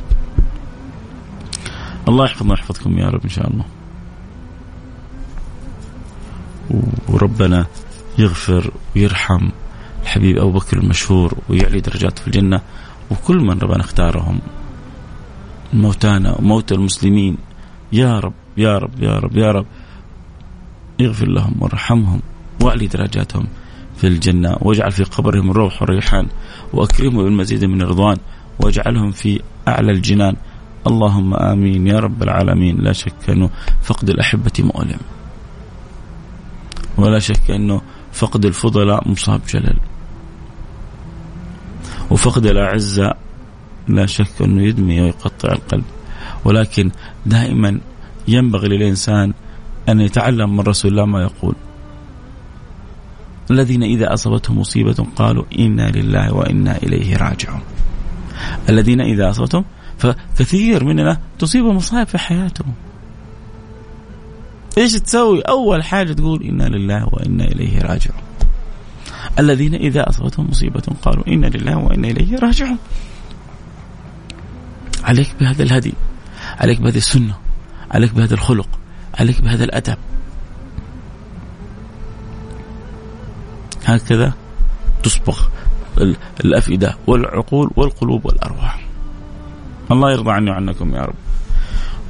الله 2.08 2.26
يحفظنا 2.26 2.52
ويحفظكم 2.52 2.98
يا 2.98 3.08
رب 3.08 3.24
إن 3.24 3.30
شاء 3.30 3.48
الله. 3.48 3.66
وربنا 7.10 7.66
يغفر 8.18 8.72
ويرحم 8.96 9.50
الحبيب 10.04 10.38
أبو 10.38 10.52
بكر 10.52 10.78
المشهور 10.78 11.38
ويعلي 11.50 11.80
درجاته 11.80 12.22
في 12.22 12.28
الجنة 12.28 12.62
وكل 13.12 13.38
من 13.38 13.60
ربنا 13.60 13.82
اختارهم. 13.82 14.40
موتانا 15.74 16.36
وموتى 16.40 16.76
المسلمين. 16.76 17.38
يا 17.92 18.20
رب 18.20 18.34
يا 18.58 18.78
رب 18.78 19.04
يا 19.04 19.20
رب 19.20 19.38
يا 19.38 19.52
رب. 19.52 19.66
يغفر 21.00 21.28
لهم 21.28 21.56
وارحمهم 21.60 22.22
واعلي 22.62 22.88
درجاتهم 22.88 23.48
في 23.98 24.08
الجنة 24.08 24.58
واجعل 24.62 24.92
في 24.92 25.04
قبرهم 25.04 25.52
الروح 25.52 25.82
والريحان 25.82 26.28
وأكرمهم 26.74 27.24
بالمزيد 27.24 27.66
من 27.66 27.82
الرضوان 27.82 28.18
واجعلهم 28.60 29.12
في 29.12 29.42
أعلى 29.68 29.92
الجنان. 29.92 30.36
اللهم 30.88 31.34
آمين 31.34 31.88
يا 31.88 32.00
رب 32.00 32.24
العالمين. 32.24 32.78
لا 32.78 32.94
شك 32.94 33.30
أنه 33.30 33.50
فقد 33.84 34.10
الأحبة 34.10 34.52
مؤلم. 34.60 35.00
ولا 36.98 37.20
شك 37.20 37.52
أنه 37.52 37.82
فقد 38.16 38.46
الفضلاء 38.46 39.10
مصاب 39.10 39.42
جلل. 39.50 39.80
وفقد 42.12 42.46
الأعزة 42.46 43.14
لا 43.88 44.06
شك 44.06 44.42
أنه 44.42 44.64
يدمي 44.64 45.02
ويقطع 45.02 45.52
القلب. 45.52 45.84
ولكن 46.46 46.92
دائما 47.26 47.80
ينبغي 48.28 48.68
للإنسان 48.68 49.34
أن 49.90 50.02
يتعلم 50.02 50.58
من 50.58 50.60
رسول 50.60 50.92
الله 50.92 51.06
ما 51.06 51.22
يقول. 51.22 51.56
الذين 53.52 53.84
إذا 53.84 54.14
أصابتهم 54.14 54.60
مصيبة 54.60 55.06
قالوا 55.16 55.44
إنا 55.60 55.92
لله 55.92 56.34
وإنا 56.34 56.78
إليه 56.78 57.18
راجعون. 57.18 57.62
الذين 58.70 59.02
إذا 59.02 59.30
أصابتهم 59.30 59.66
فكثير 59.98 60.86
مننا 60.86 61.20
تصيب 61.40 61.66
مصائب 61.66 62.08
في 62.08 62.18
حياتهم. 62.18 62.74
إيش 64.78 64.94
تسوي؟ 64.94 65.42
أول 65.42 65.84
حاجة 65.84 66.14
تقول 66.14 66.44
إنا 66.44 66.64
لله 66.64 67.10
وإنا 67.12 67.44
إليه 67.44 67.82
راجعون. 67.82 68.22
الذين 69.40 69.76
إذا 69.76 70.10
أصابتهم 70.10 70.50
مصيبة 70.50 70.84
قالوا 71.02 71.28
إنا 71.28 71.48
لله 71.48 71.78
وإنا 71.78 72.08
إليه 72.08 72.38
راجعون. 72.40 72.78
عليك 75.04 75.36
بهذا 75.40 75.64
الهدي، 75.64 75.94
عليك 76.58 76.82
بهذه 76.82 76.98
السنة، 76.98 77.36
عليك 77.92 78.14
بهذا 78.14 78.34
الخلق، 78.34 78.70
عليك 79.20 79.42
بهذا 79.42 79.64
الأدب. 79.64 79.98
هكذا 83.86 84.34
تصبغ 85.04 85.48
الأفئدة 86.46 86.98
والعقول 87.08 87.72
والقلوب 87.76 88.26
والأرواح. 88.26 88.86
الله 89.92 90.12
يرضى 90.12 90.32
عني 90.32 90.52
وعنكم 90.52 90.96
يا 90.96 91.02
رب. 91.02 91.25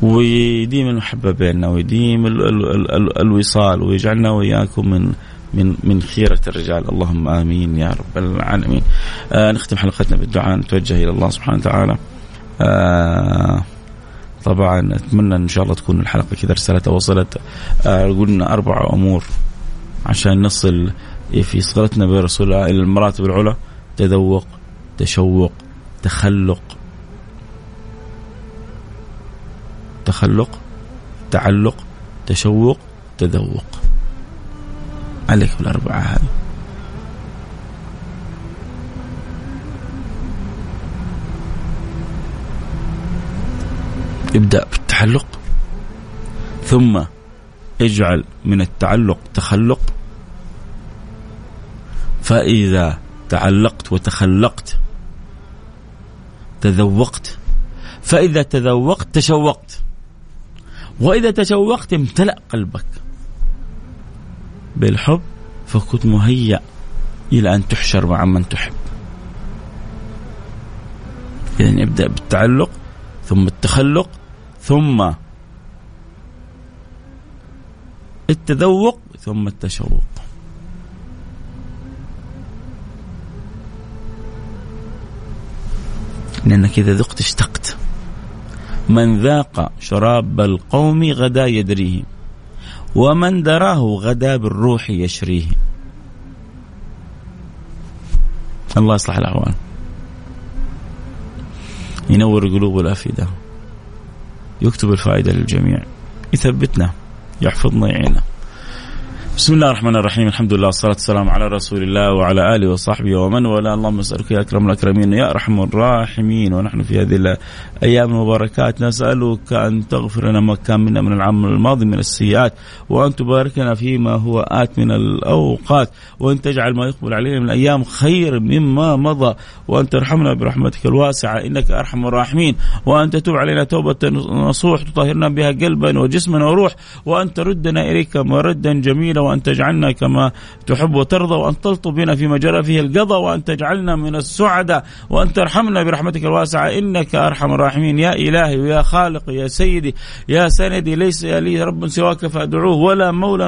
ويديم 0.02 0.88
المحبه 0.88 1.32
بيننا 1.32 1.68
ويديم 1.68 2.26
ال 2.26 2.42
ال 2.42 2.66
ال 2.76 2.92
ال 2.92 3.22
الوصال 3.22 3.82
ويجعلنا 3.82 4.32
وإياكم 4.32 4.90
من 4.90 5.14
من 5.54 5.76
من 5.84 6.02
خيرة 6.02 6.40
الرجال 6.48 6.90
اللهم 6.90 7.28
آمين 7.28 7.78
يا 7.78 7.90
رب 7.90 8.24
العالمين. 8.24 8.82
آه 9.32 9.52
نختم 9.52 9.78
حلقتنا 9.78 10.18
بالدعاء 10.18 10.58
نتوجه 10.58 11.04
إلى 11.04 11.10
الله 11.10 11.30
سبحانه 11.30 11.58
وتعالى. 11.58 11.98
آه 12.62 13.64
طبعا 14.46 14.96
اتمنى 14.96 15.36
إن 15.36 15.48
شاء 15.48 15.64
الله 15.64 15.76
تكون 15.76 16.00
الحلقة 16.00 16.36
كذا 16.42 16.54
رسالتها 16.54 16.92
وصلت 16.92 17.38
آه 17.88 18.06
قلنا 18.08 18.54
أربع 18.54 18.90
أمور 18.94 19.24
عشان 20.06 20.42
نصل 20.42 20.92
في 21.44 21.62
صلتنا 21.62 22.06
برسول 22.06 22.48
الله 22.48 22.66
إلى 22.66 22.80
المراتب 22.80 23.26
العلى 23.26 23.56
تذوق 23.98 24.48
تشوق 24.98 25.52
تخلق 26.04 26.62
تخلق 30.06 30.50
تعلق 31.32 31.76
تشوق 32.28 32.78
تذوق. 33.18 33.66
عليك 35.30 35.58
بالأربعة 35.58 36.00
هذه. 36.00 36.28
ابدأ 44.36 44.66
بالتحلق 44.72 45.26
ثم 46.64 47.04
اجعل 47.82 48.24
من 48.46 48.62
التعلق 48.62 49.18
تخلق. 49.34 49.80
فإذا 52.24 53.00
تعلقت 53.30 53.92
وتخلقت 53.92 54.78
تذوقت. 56.62 57.38
فإذا 58.04 58.44
تذوقت 58.44 59.08
تشوقت. 59.14 59.85
وإذا 61.00 61.32
تشوقت 61.32 61.94
امتلأ 61.94 62.36
قلبك 62.50 62.86
بالحب 64.76 65.22
فكنت 65.68 66.06
مهيأ 66.06 66.60
إلى 67.32 67.56
أن 67.56 67.68
تحشر 67.68 68.06
مع 68.06 68.26
من 68.26 68.50
تحب. 68.50 68.74
إذا 71.60 71.84
ابدأ 71.84 72.08
بالتعلق 72.08 72.70
ثم 73.26 73.48
التخلق 73.48 74.10
ثم 74.62 75.12
التذوق 78.30 79.00
ثم 79.20 79.48
التشوق. 79.48 80.04
لأنك 86.46 86.80
إذا 86.80 86.94
ذقت 86.94 87.20
اشتقت. 87.20 87.78
من 88.90 89.22
ذاق 89.22 89.72
شراب 89.80 90.42
القوم 90.42 91.04
غدا 91.04 91.46
يدريه 91.46 92.04
ومن 92.96 93.44
دراه 93.44 93.80
غدا 93.80 94.38
بالروح 94.38 94.90
يشريه. 94.90 95.46
الله 98.78 98.96
يصلح 98.96 99.18
الأحوال. 99.18 99.54
ينور 102.10 102.48
قلوب 102.48 102.80
الأفئدة. 102.80 103.28
يكتب 104.62 104.92
الفائدة 104.92 105.32
للجميع. 105.32 105.84
يثبتنا. 106.34 106.92
يحفظنا 107.42 107.88
يعيننا. 107.88 108.22
بسم 109.36 109.54
الله 109.54 109.70
الرحمن 109.70 109.96
الرحيم. 109.96 110.28
الحمد 110.28 110.54
لله 110.54 110.66
والصلاة 110.66 110.92
والسلام 110.92 111.30
على 111.30 111.48
رسول 111.48 111.84
الله 111.84 112.14
وعلى 112.14 112.56
آله 112.56 112.70
وصحبه 112.72 113.16
ومن 113.20 113.46
والاه. 113.46 113.74
اللهم 113.74 114.00
اسألك 114.00 114.32
يا 114.32 114.42
أكرم 114.42 114.66
الأكرمين 114.66 115.14
يا 115.14 115.30
أرحم 115.30 115.62
الراحمين. 115.62 116.54
ونحن 116.54 116.82
في 116.84 117.02
هذه 117.02 117.16
الأيام 117.16 118.10
المباركات 118.10 118.82
نسألك 118.82 119.54
أن 119.54 119.88
تغفر 119.88 120.30
لنا 120.30 120.40
ما 120.40 120.56
كان 120.56 120.80
منا 120.80 121.02
من 121.02 121.14
العام 121.14 121.46
الماضي 121.46 121.86
من 121.86 122.00
السيئات 122.00 122.54
وأن 122.90 123.16
تبارك 123.16 123.58
لنا 123.58 123.76
فيما 123.76 124.12
هو 124.12 124.40
آت 124.40 124.80
من 124.80 124.92
الأوقات 124.92 125.90
وأن 126.20 126.42
تجعل 126.42 126.74
ما 126.74 126.86
يقبل 126.88 127.14
علينا 127.14 127.40
من 127.40 127.46
الأيام 127.46 127.84
خير 127.84 128.40
مما 128.40 128.96
مضى 128.96 129.36
وأن 129.68 129.90
ترحمنا 129.90 130.34
برحمتك 130.34 130.86
الواسعة. 130.86 131.38
إنك 131.46 131.72
أرحم 131.72 132.06
الراحمين. 132.06 132.56
وأن 132.86 133.10
تتوب 133.10 133.36
علينا 133.36 133.64
توبة 133.64 134.10
نصوح 134.50 134.82
تطهرنا 134.82 135.30
بها 135.30 135.52
قلبا 135.52 136.00
وجسما 136.00 136.46
وروح 136.46 136.76
وأن 137.06 137.34
تردنا 137.34 137.92
إليك 137.92 138.18
مردا 138.18 138.74
جميلا 138.74 139.25
وأن 139.26 139.44
تجعلنا 139.44 139.92
كما 139.92 140.32
تحب 140.68 140.96
وترضى 140.96 141.36
وأن 141.36 141.62
تلطف 141.62 141.92
بنا 141.92 142.16
فيما 142.16 142.38
جرى 142.38 142.64
فيه 142.64 142.80
القضاء 142.80 143.22
وأن 143.22 143.44
تجعلنا 143.44 143.96
من 143.96 144.16
السعداء 144.16 144.84
وأن 145.10 145.34
ترحمنا 145.34 145.84
برحمتك 145.84 146.24
الواسعة. 146.24 146.70
إنك 146.70 147.16
أرحم 147.16 147.54
الراحمين. 147.54 148.00
يا 148.00 148.14
إلهي 148.14 148.58
ويا 148.58 148.82
خالق 148.82 149.24
يا 149.30 149.48
سيدي 149.48 149.96
يا 150.30 150.50
سندي 150.50 150.96
ليس 150.96 151.26
لي 151.26 151.64
رب 151.64 151.88
سواك 151.88 152.28
فأدعوه 152.28 152.76
ولا 152.76 153.12
مولا 153.12 153.48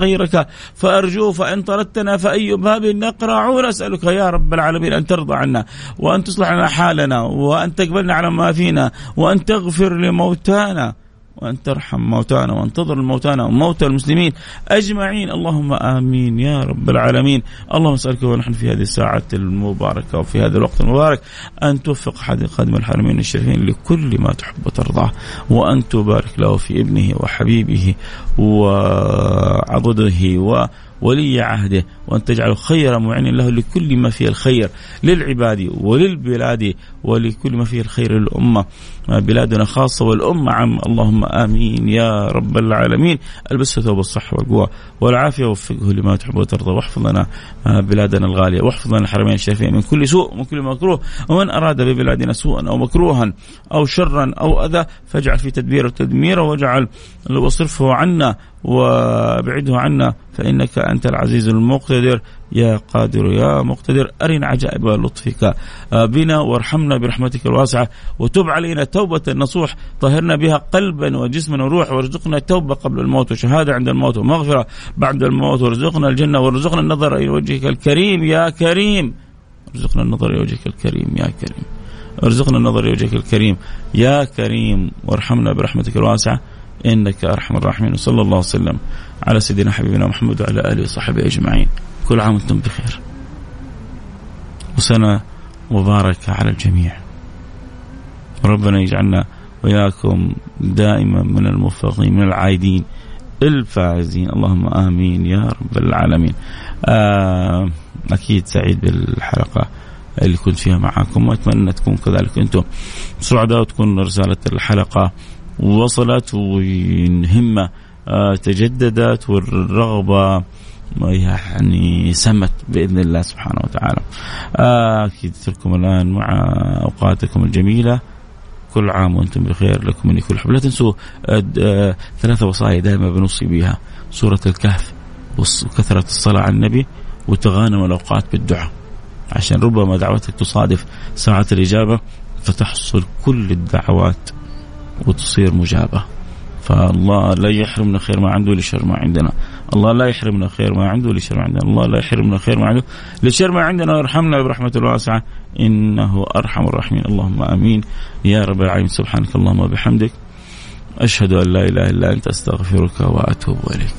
غيرك 0.00 0.46
فأرجوه. 0.74 1.32
فإن 1.32 1.62
طردتنا 1.62 2.16
فأي 2.16 2.56
باب 2.56 2.86
نقرع 2.86 3.68
نسألك 3.68 4.04
يا 4.04 4.30
رب 4.30 4.54
العالمين 4.54 4.92
أن 4.92 5.06
ترضى 5.06 5.34
عنا 5.34 5.64
وأن 5.98 6.24
تصلح 6.24 6.52
لنا 6.52 6.68
حالنا 6.68 7.22
وأن 7.22 7.74
تقبلنا 7.74 8.14
على 8.14 8.30
ما 8.30 8.52
فينا 8.52 8.90
وأن 9.16 9.44
تغفر 9.44 9.96
لموتانا. 9.96 10.94
وأن 11.42 11.62
ترحم 11.62 12.00
موتانا 12.00 12.52
وأن 12.52 12.72
تضر 12.72 12.94
الموتانا 12.94 13.44
وموتى 13.44 13.86
المسلمين 13.86 14.32
أجمعين. 14.68 15.30
اللهم 15.30 15.72
آمين 15.72 16.40
يا 16.40 16.60
رب 16.60 16.90
العالمين. 16.90 17.42
اللهم 17.74 17.92
اسألك 17.92 18.22
ونحن 18.22 18.52
في 18.52 18.72
هذه 18.72 18.80
الساعة 18.80 19.22
المباركة 19.32 20.18
وفي 20.18 20.40
هذا 20.40 20.58
الوقت 20.58 20.80
المبارك 20.80 21.20
أن 21.62 21.82
توفق 21.82 22.16
حد 22.16 22.46
خادم 22.46 22.76
الحرمين 22.76 23.18
الشريفين 23.18 23.66
لكل 23.66 24.20
ما 24.20 24.32
تحب 24.32 24.66
وترضاه 24.66 25.10
وأن 25.50 25.88
تبارك 25.88 26.38
له 26.38 26.56
في 26.56 26.80
ابنه 26.80 27.14
وحبيبه 27.16 27.94
وعضده 28.38 30.38
و 30.38 30.66
ولي 31.00 31.40
عهده 31.40 31.84
وأن 32.08 32.24
تجعله 32.24 32.54
خير 32.54 32.98
معين 32.98 33.36
له 33.36 33.50
لكل 33.50 33.96
ما 33.96 34.10
فيه 34.10 34.28
الخير 34.28 34.70
للعباد 35.02 35.70
وللبلاد 35.80 36.74
ولكل 37.04 37.56
ما 37.56 37.64
فيه 37.64 37.80
الخير 37.80 38.12
للأمة. 38.18 38.64
بلادنا 39.08 39.64
خاصة 39.64 40.04
والأمة 40.04 40.52
عام 40.52 40.78
اللهم 40.86 41.24
آمين 41.24 41.88
يا 41.88 42.26
رب 42.26 42.56
العالمين. 42.58 43.18
البسه 43.52 43.82
ثوب 43.82 43.98
الصحة 43.98 44.36
والقوة 44.36 44.70
والعافية 45.00 45.44
وفقه 45.44 45.92
لما 45.92 46.16
تحب 46.16 46.36
وترضى. 46.36 46.70
واحفظ 46.70 47.06
لنا 47.06 47.26
بلادنا 47.66 48.26
الغالية. 48.26 48.62
واحفظ 48.62 48.88
لنا 48.94 49.02
الحرمين 49.04 49.34
الشريفين 49.34 49.74
من 49.74 49.82
كل 49.82 50.08
سوء 50.08 50.32
ومن 50.32 50.44
كل 50.44 50.62
مكروه. 50.62 51.00
ومن 51.28 51.50
أراد 51.50 51.82
ببلادنا 51.82 52.32
سوءا 52.32 52.68
أو 52.68 52.78
مكروها 52.78 53.32
أو 53.72 53.84
شرا 53.84 54.32
أو 54.40 54.64
أذى 54.64 54.84
فاجعل 55.06 55.38
في 55.38 55.50
تدبيره 55.50 55.88
تدميره 55.88 56.42
واجعل 56.42 56.88
واصرفه 57.30 57.92
عنا 57.94 58.36
وابعده 58.64 59.76
عنا 59.76 60.14
فإنك 60.32 60.78
أنت 60.78 61.06
العزيز 61.06 61.48
المقتدر 61.48 61.97
يا 62.52 62.76
قادر 62.76 63.32
يا 63.32 63.62
مقتدر 63.62 64.10
أرنا 64.22 64.46
عجائب 64.46 64.86
لطفك. 64.86 65.54
بنا 65.92 66.38
وارحمنا 66.40 66.96
برحمتك 66.96 67.46
الواسعة. 67.46 67.88
وتب 68.18 68.50
علينا 68.50 68.84
توبة 68.84 69.22
نصوح 69.28 69.76
طهرنا 70.00 70.36
بها 70.36 70.56
قلبا 70.56 71.16
وجسما 71.16 71.64
وروح 71.64 71.92
وارزقنا 71.92 72.36
التوبة 72.36 72.74
قبل 72.74 73.00
الموت. 73.00 73.32
وشهادة 73.32 73.74
عند 73.74 73.88
الموت 73.88 74.16
ومغفرة. 74.16 74.66
بعد 74.96 75.22
الموت 75.22 75.62
وارزقنا 75.62 76.08
الجنة 76.08 76.40
وارزقنا 76.40 76.80
النظر 76.80 77.16
إلى 77.16 77.28
وجهك 77.28 77.66
الكريم. 77.66 78.24
يا 78.24 78.50
كريم. 78.50 79.14
ارزقنا 79.74 80.02
النظر 80.02 80.30
إلى 80.30 80.40
وجهك 80.40 80.66
الكريم. 80.66 81.14
يا 81.16 81.26
كريم. 81.40 81.64
ارزقنا 82.24 82.58
النظر 82.58 82.80
إلى 82.80 82.90
وجهك 82.90 83.14
الكريم. 83.14 83.56
يا 83.94 84.24
كريم. 84.24 84.90
وارحمنا 85.04 85.52
برحمتك 85.52 85.96
الواسعة. 85.96 86.40
إنك 86.86 87.24
أرحم 87.24 87.56
الراحمين. 87.56 87.92
وصلى 87.92 88.22
الله 88.22 88.38
وسلم. 88.38 88.78
على 89.22 89.40
سيدنا 89.40 89.72
حبيبنا 89.72 90.06
محمد 90.06 90.40
وعلى 90.40 90.60
آله 90.60 90.82
وصحبه 90.82 91.26
أجمعين. 91.26 91.68
كل 92.08 92.20
عام 92.20 92.34
وأنتم 92.34 92.58
بخير. 92.58 93.00
وسنة 94.78 95.20
مباركة 95.70 96.32
على 96.32 96.50
الجميع. 96.50 96.96
ربنا 98.44 98.80
يجعلنا 98.80 99.24
وياكم 99.64 100.32
دائما 100.60 101.22
من 101.22 101.46
الموفقين 101.46 102.14
من 102.14 102.22
العايدين 102.22 102.84
الفائزين. 103.42 104.30
اللهم 104.30 104.66
آمين 104.66 105.26
يا 105.26 105.40
رب 105.40 105.78
العالمين. 105.78 106.34
آه 106.84 107.70
أكيد 108.12 108.46
سعيد 108.46 108.80
بالحلقة 108.80 109.68
اللي 110.22 110.36
كنت 110.36 110.58
فيها 110.58 110.78
معاكم 110.78 111.28
وأتمنى 111.28 111.72
تكون 111.72 111.96
كذلك 111.96 112.38
أنتم 112.38 112.62
سعداء 113.20 113.60
وتكون 113.60 113.98
رسالة 113.98 114.36
الحلقة 114.52 115.12
وصلت 115.58 116.34
وهمه 116.34 117.62
آه، 117.62 117.70
تجددت 118.42 119.30
والرغبة 119.30 120.44
يعني 121.00 122.12
سمت 122.12 122.52
بإذن 122.68 122.98
الله 122.98 123.22
سبحانه 123.22 123.60
وتعالى. 123.64 124.00
آه، 124.56 125.06
أكيد 125.06 125.34
لكم 125.48 125.74
الآن 125.74 126.12
مع 126.12 126.52
أوقاتكم 126.82 127.44
الجميلة. 127.44 128.00
كل 128.74 128.90
عام 128.90 129.16
وأنتم 129.16 129.44
بخير 129.44 129.84
لكم 129.84 130.08
مني 130.08 130.20
كل 130.20 130.38
حب. 130.38 130.50
لا 130.50 130.58
تنسوا 130.58 130.92
ثلاثة 132.18 132.46
وصايا 132.46 132.80
دائما 132.80 133.10
بنوصي 133.10 133.46
بها. 133.46 133.78
سورة 134.10 134.40
الكهف 134.46 134.92
وكثرة 135.38 136.04
الصلاة 136.04 136.40
على 136.40 136.54
النبي 136.54 136.86
وتغانم 137.28 137.84
الأوقات 137.84 138.24
بالدعاء. 138.32 138.70
عشان 139.32 139.60
ربما 139.60 139.96
دعوتك 139.96 140.34
تصادف 140.34 140.86
ساعة 141.14 141.46
الإجابة 141.52 142.00
فتحصل 142.42 143.04
كل 143.24 143.50
الدعوات 143.50 144.30
وتصير 145.06 145.54
مجابة. 145.54 146.04
فالله 146.68 147.34
لا 147.34 147.48
يحرمنا 147.48 147.98
خير 147.98 148.20
ما 148.20 148.30
عنده 148.30 148.52
لشر 148.52 148.84
ما 148.84 148.96
عندنا. 148.96 149.32
الله 149.76 149.92
لا 149.92 150.06
يحرمنا 150.06 150.48
خير 150.48 150.74
ما 150.74 150.88
عنده 150.88 151.12
لشر 151.12 151.36
ما 151.36 151.42
عندنا. 151.42 151.62
الله 151.64 151.86
لا 151.86 151.98
يحرمنا 151.98 152.38
خير 152.38 152.58
ما 152.58 152.66
عنده 152.66 152.82
لشر 153.22 153.50
ما 153.50 153.60
عندنا. 153.60 153.94
ويرحمنا 153.96 154.42
برحمة 154.42 154.72
الواسعة 154.76 155.22
إنه 155.60 156.24
أرحم 156.36 156.64
الراحمين. 156.64 157.02
اللهم 157.06 157.42
آمين. 157.42 157.80
يا 158.24 158.44
رب 158.44 158.62
العالمين. 158.62 158.88
سبحانك 158.88 159.36
اللهم 159.36 159.60
وبحمدك. 159.60 160.12
أشهد 160.98 161.32
أن 161.32 161.52
لا 161.52 161.64
إله 161.68 161.90
إلا 161.90 162.12
أنت. 162.12 162.28
أستغفرك 162.28 163.00
وأتوب 163.00 163.58
إليك. 163.74 163.94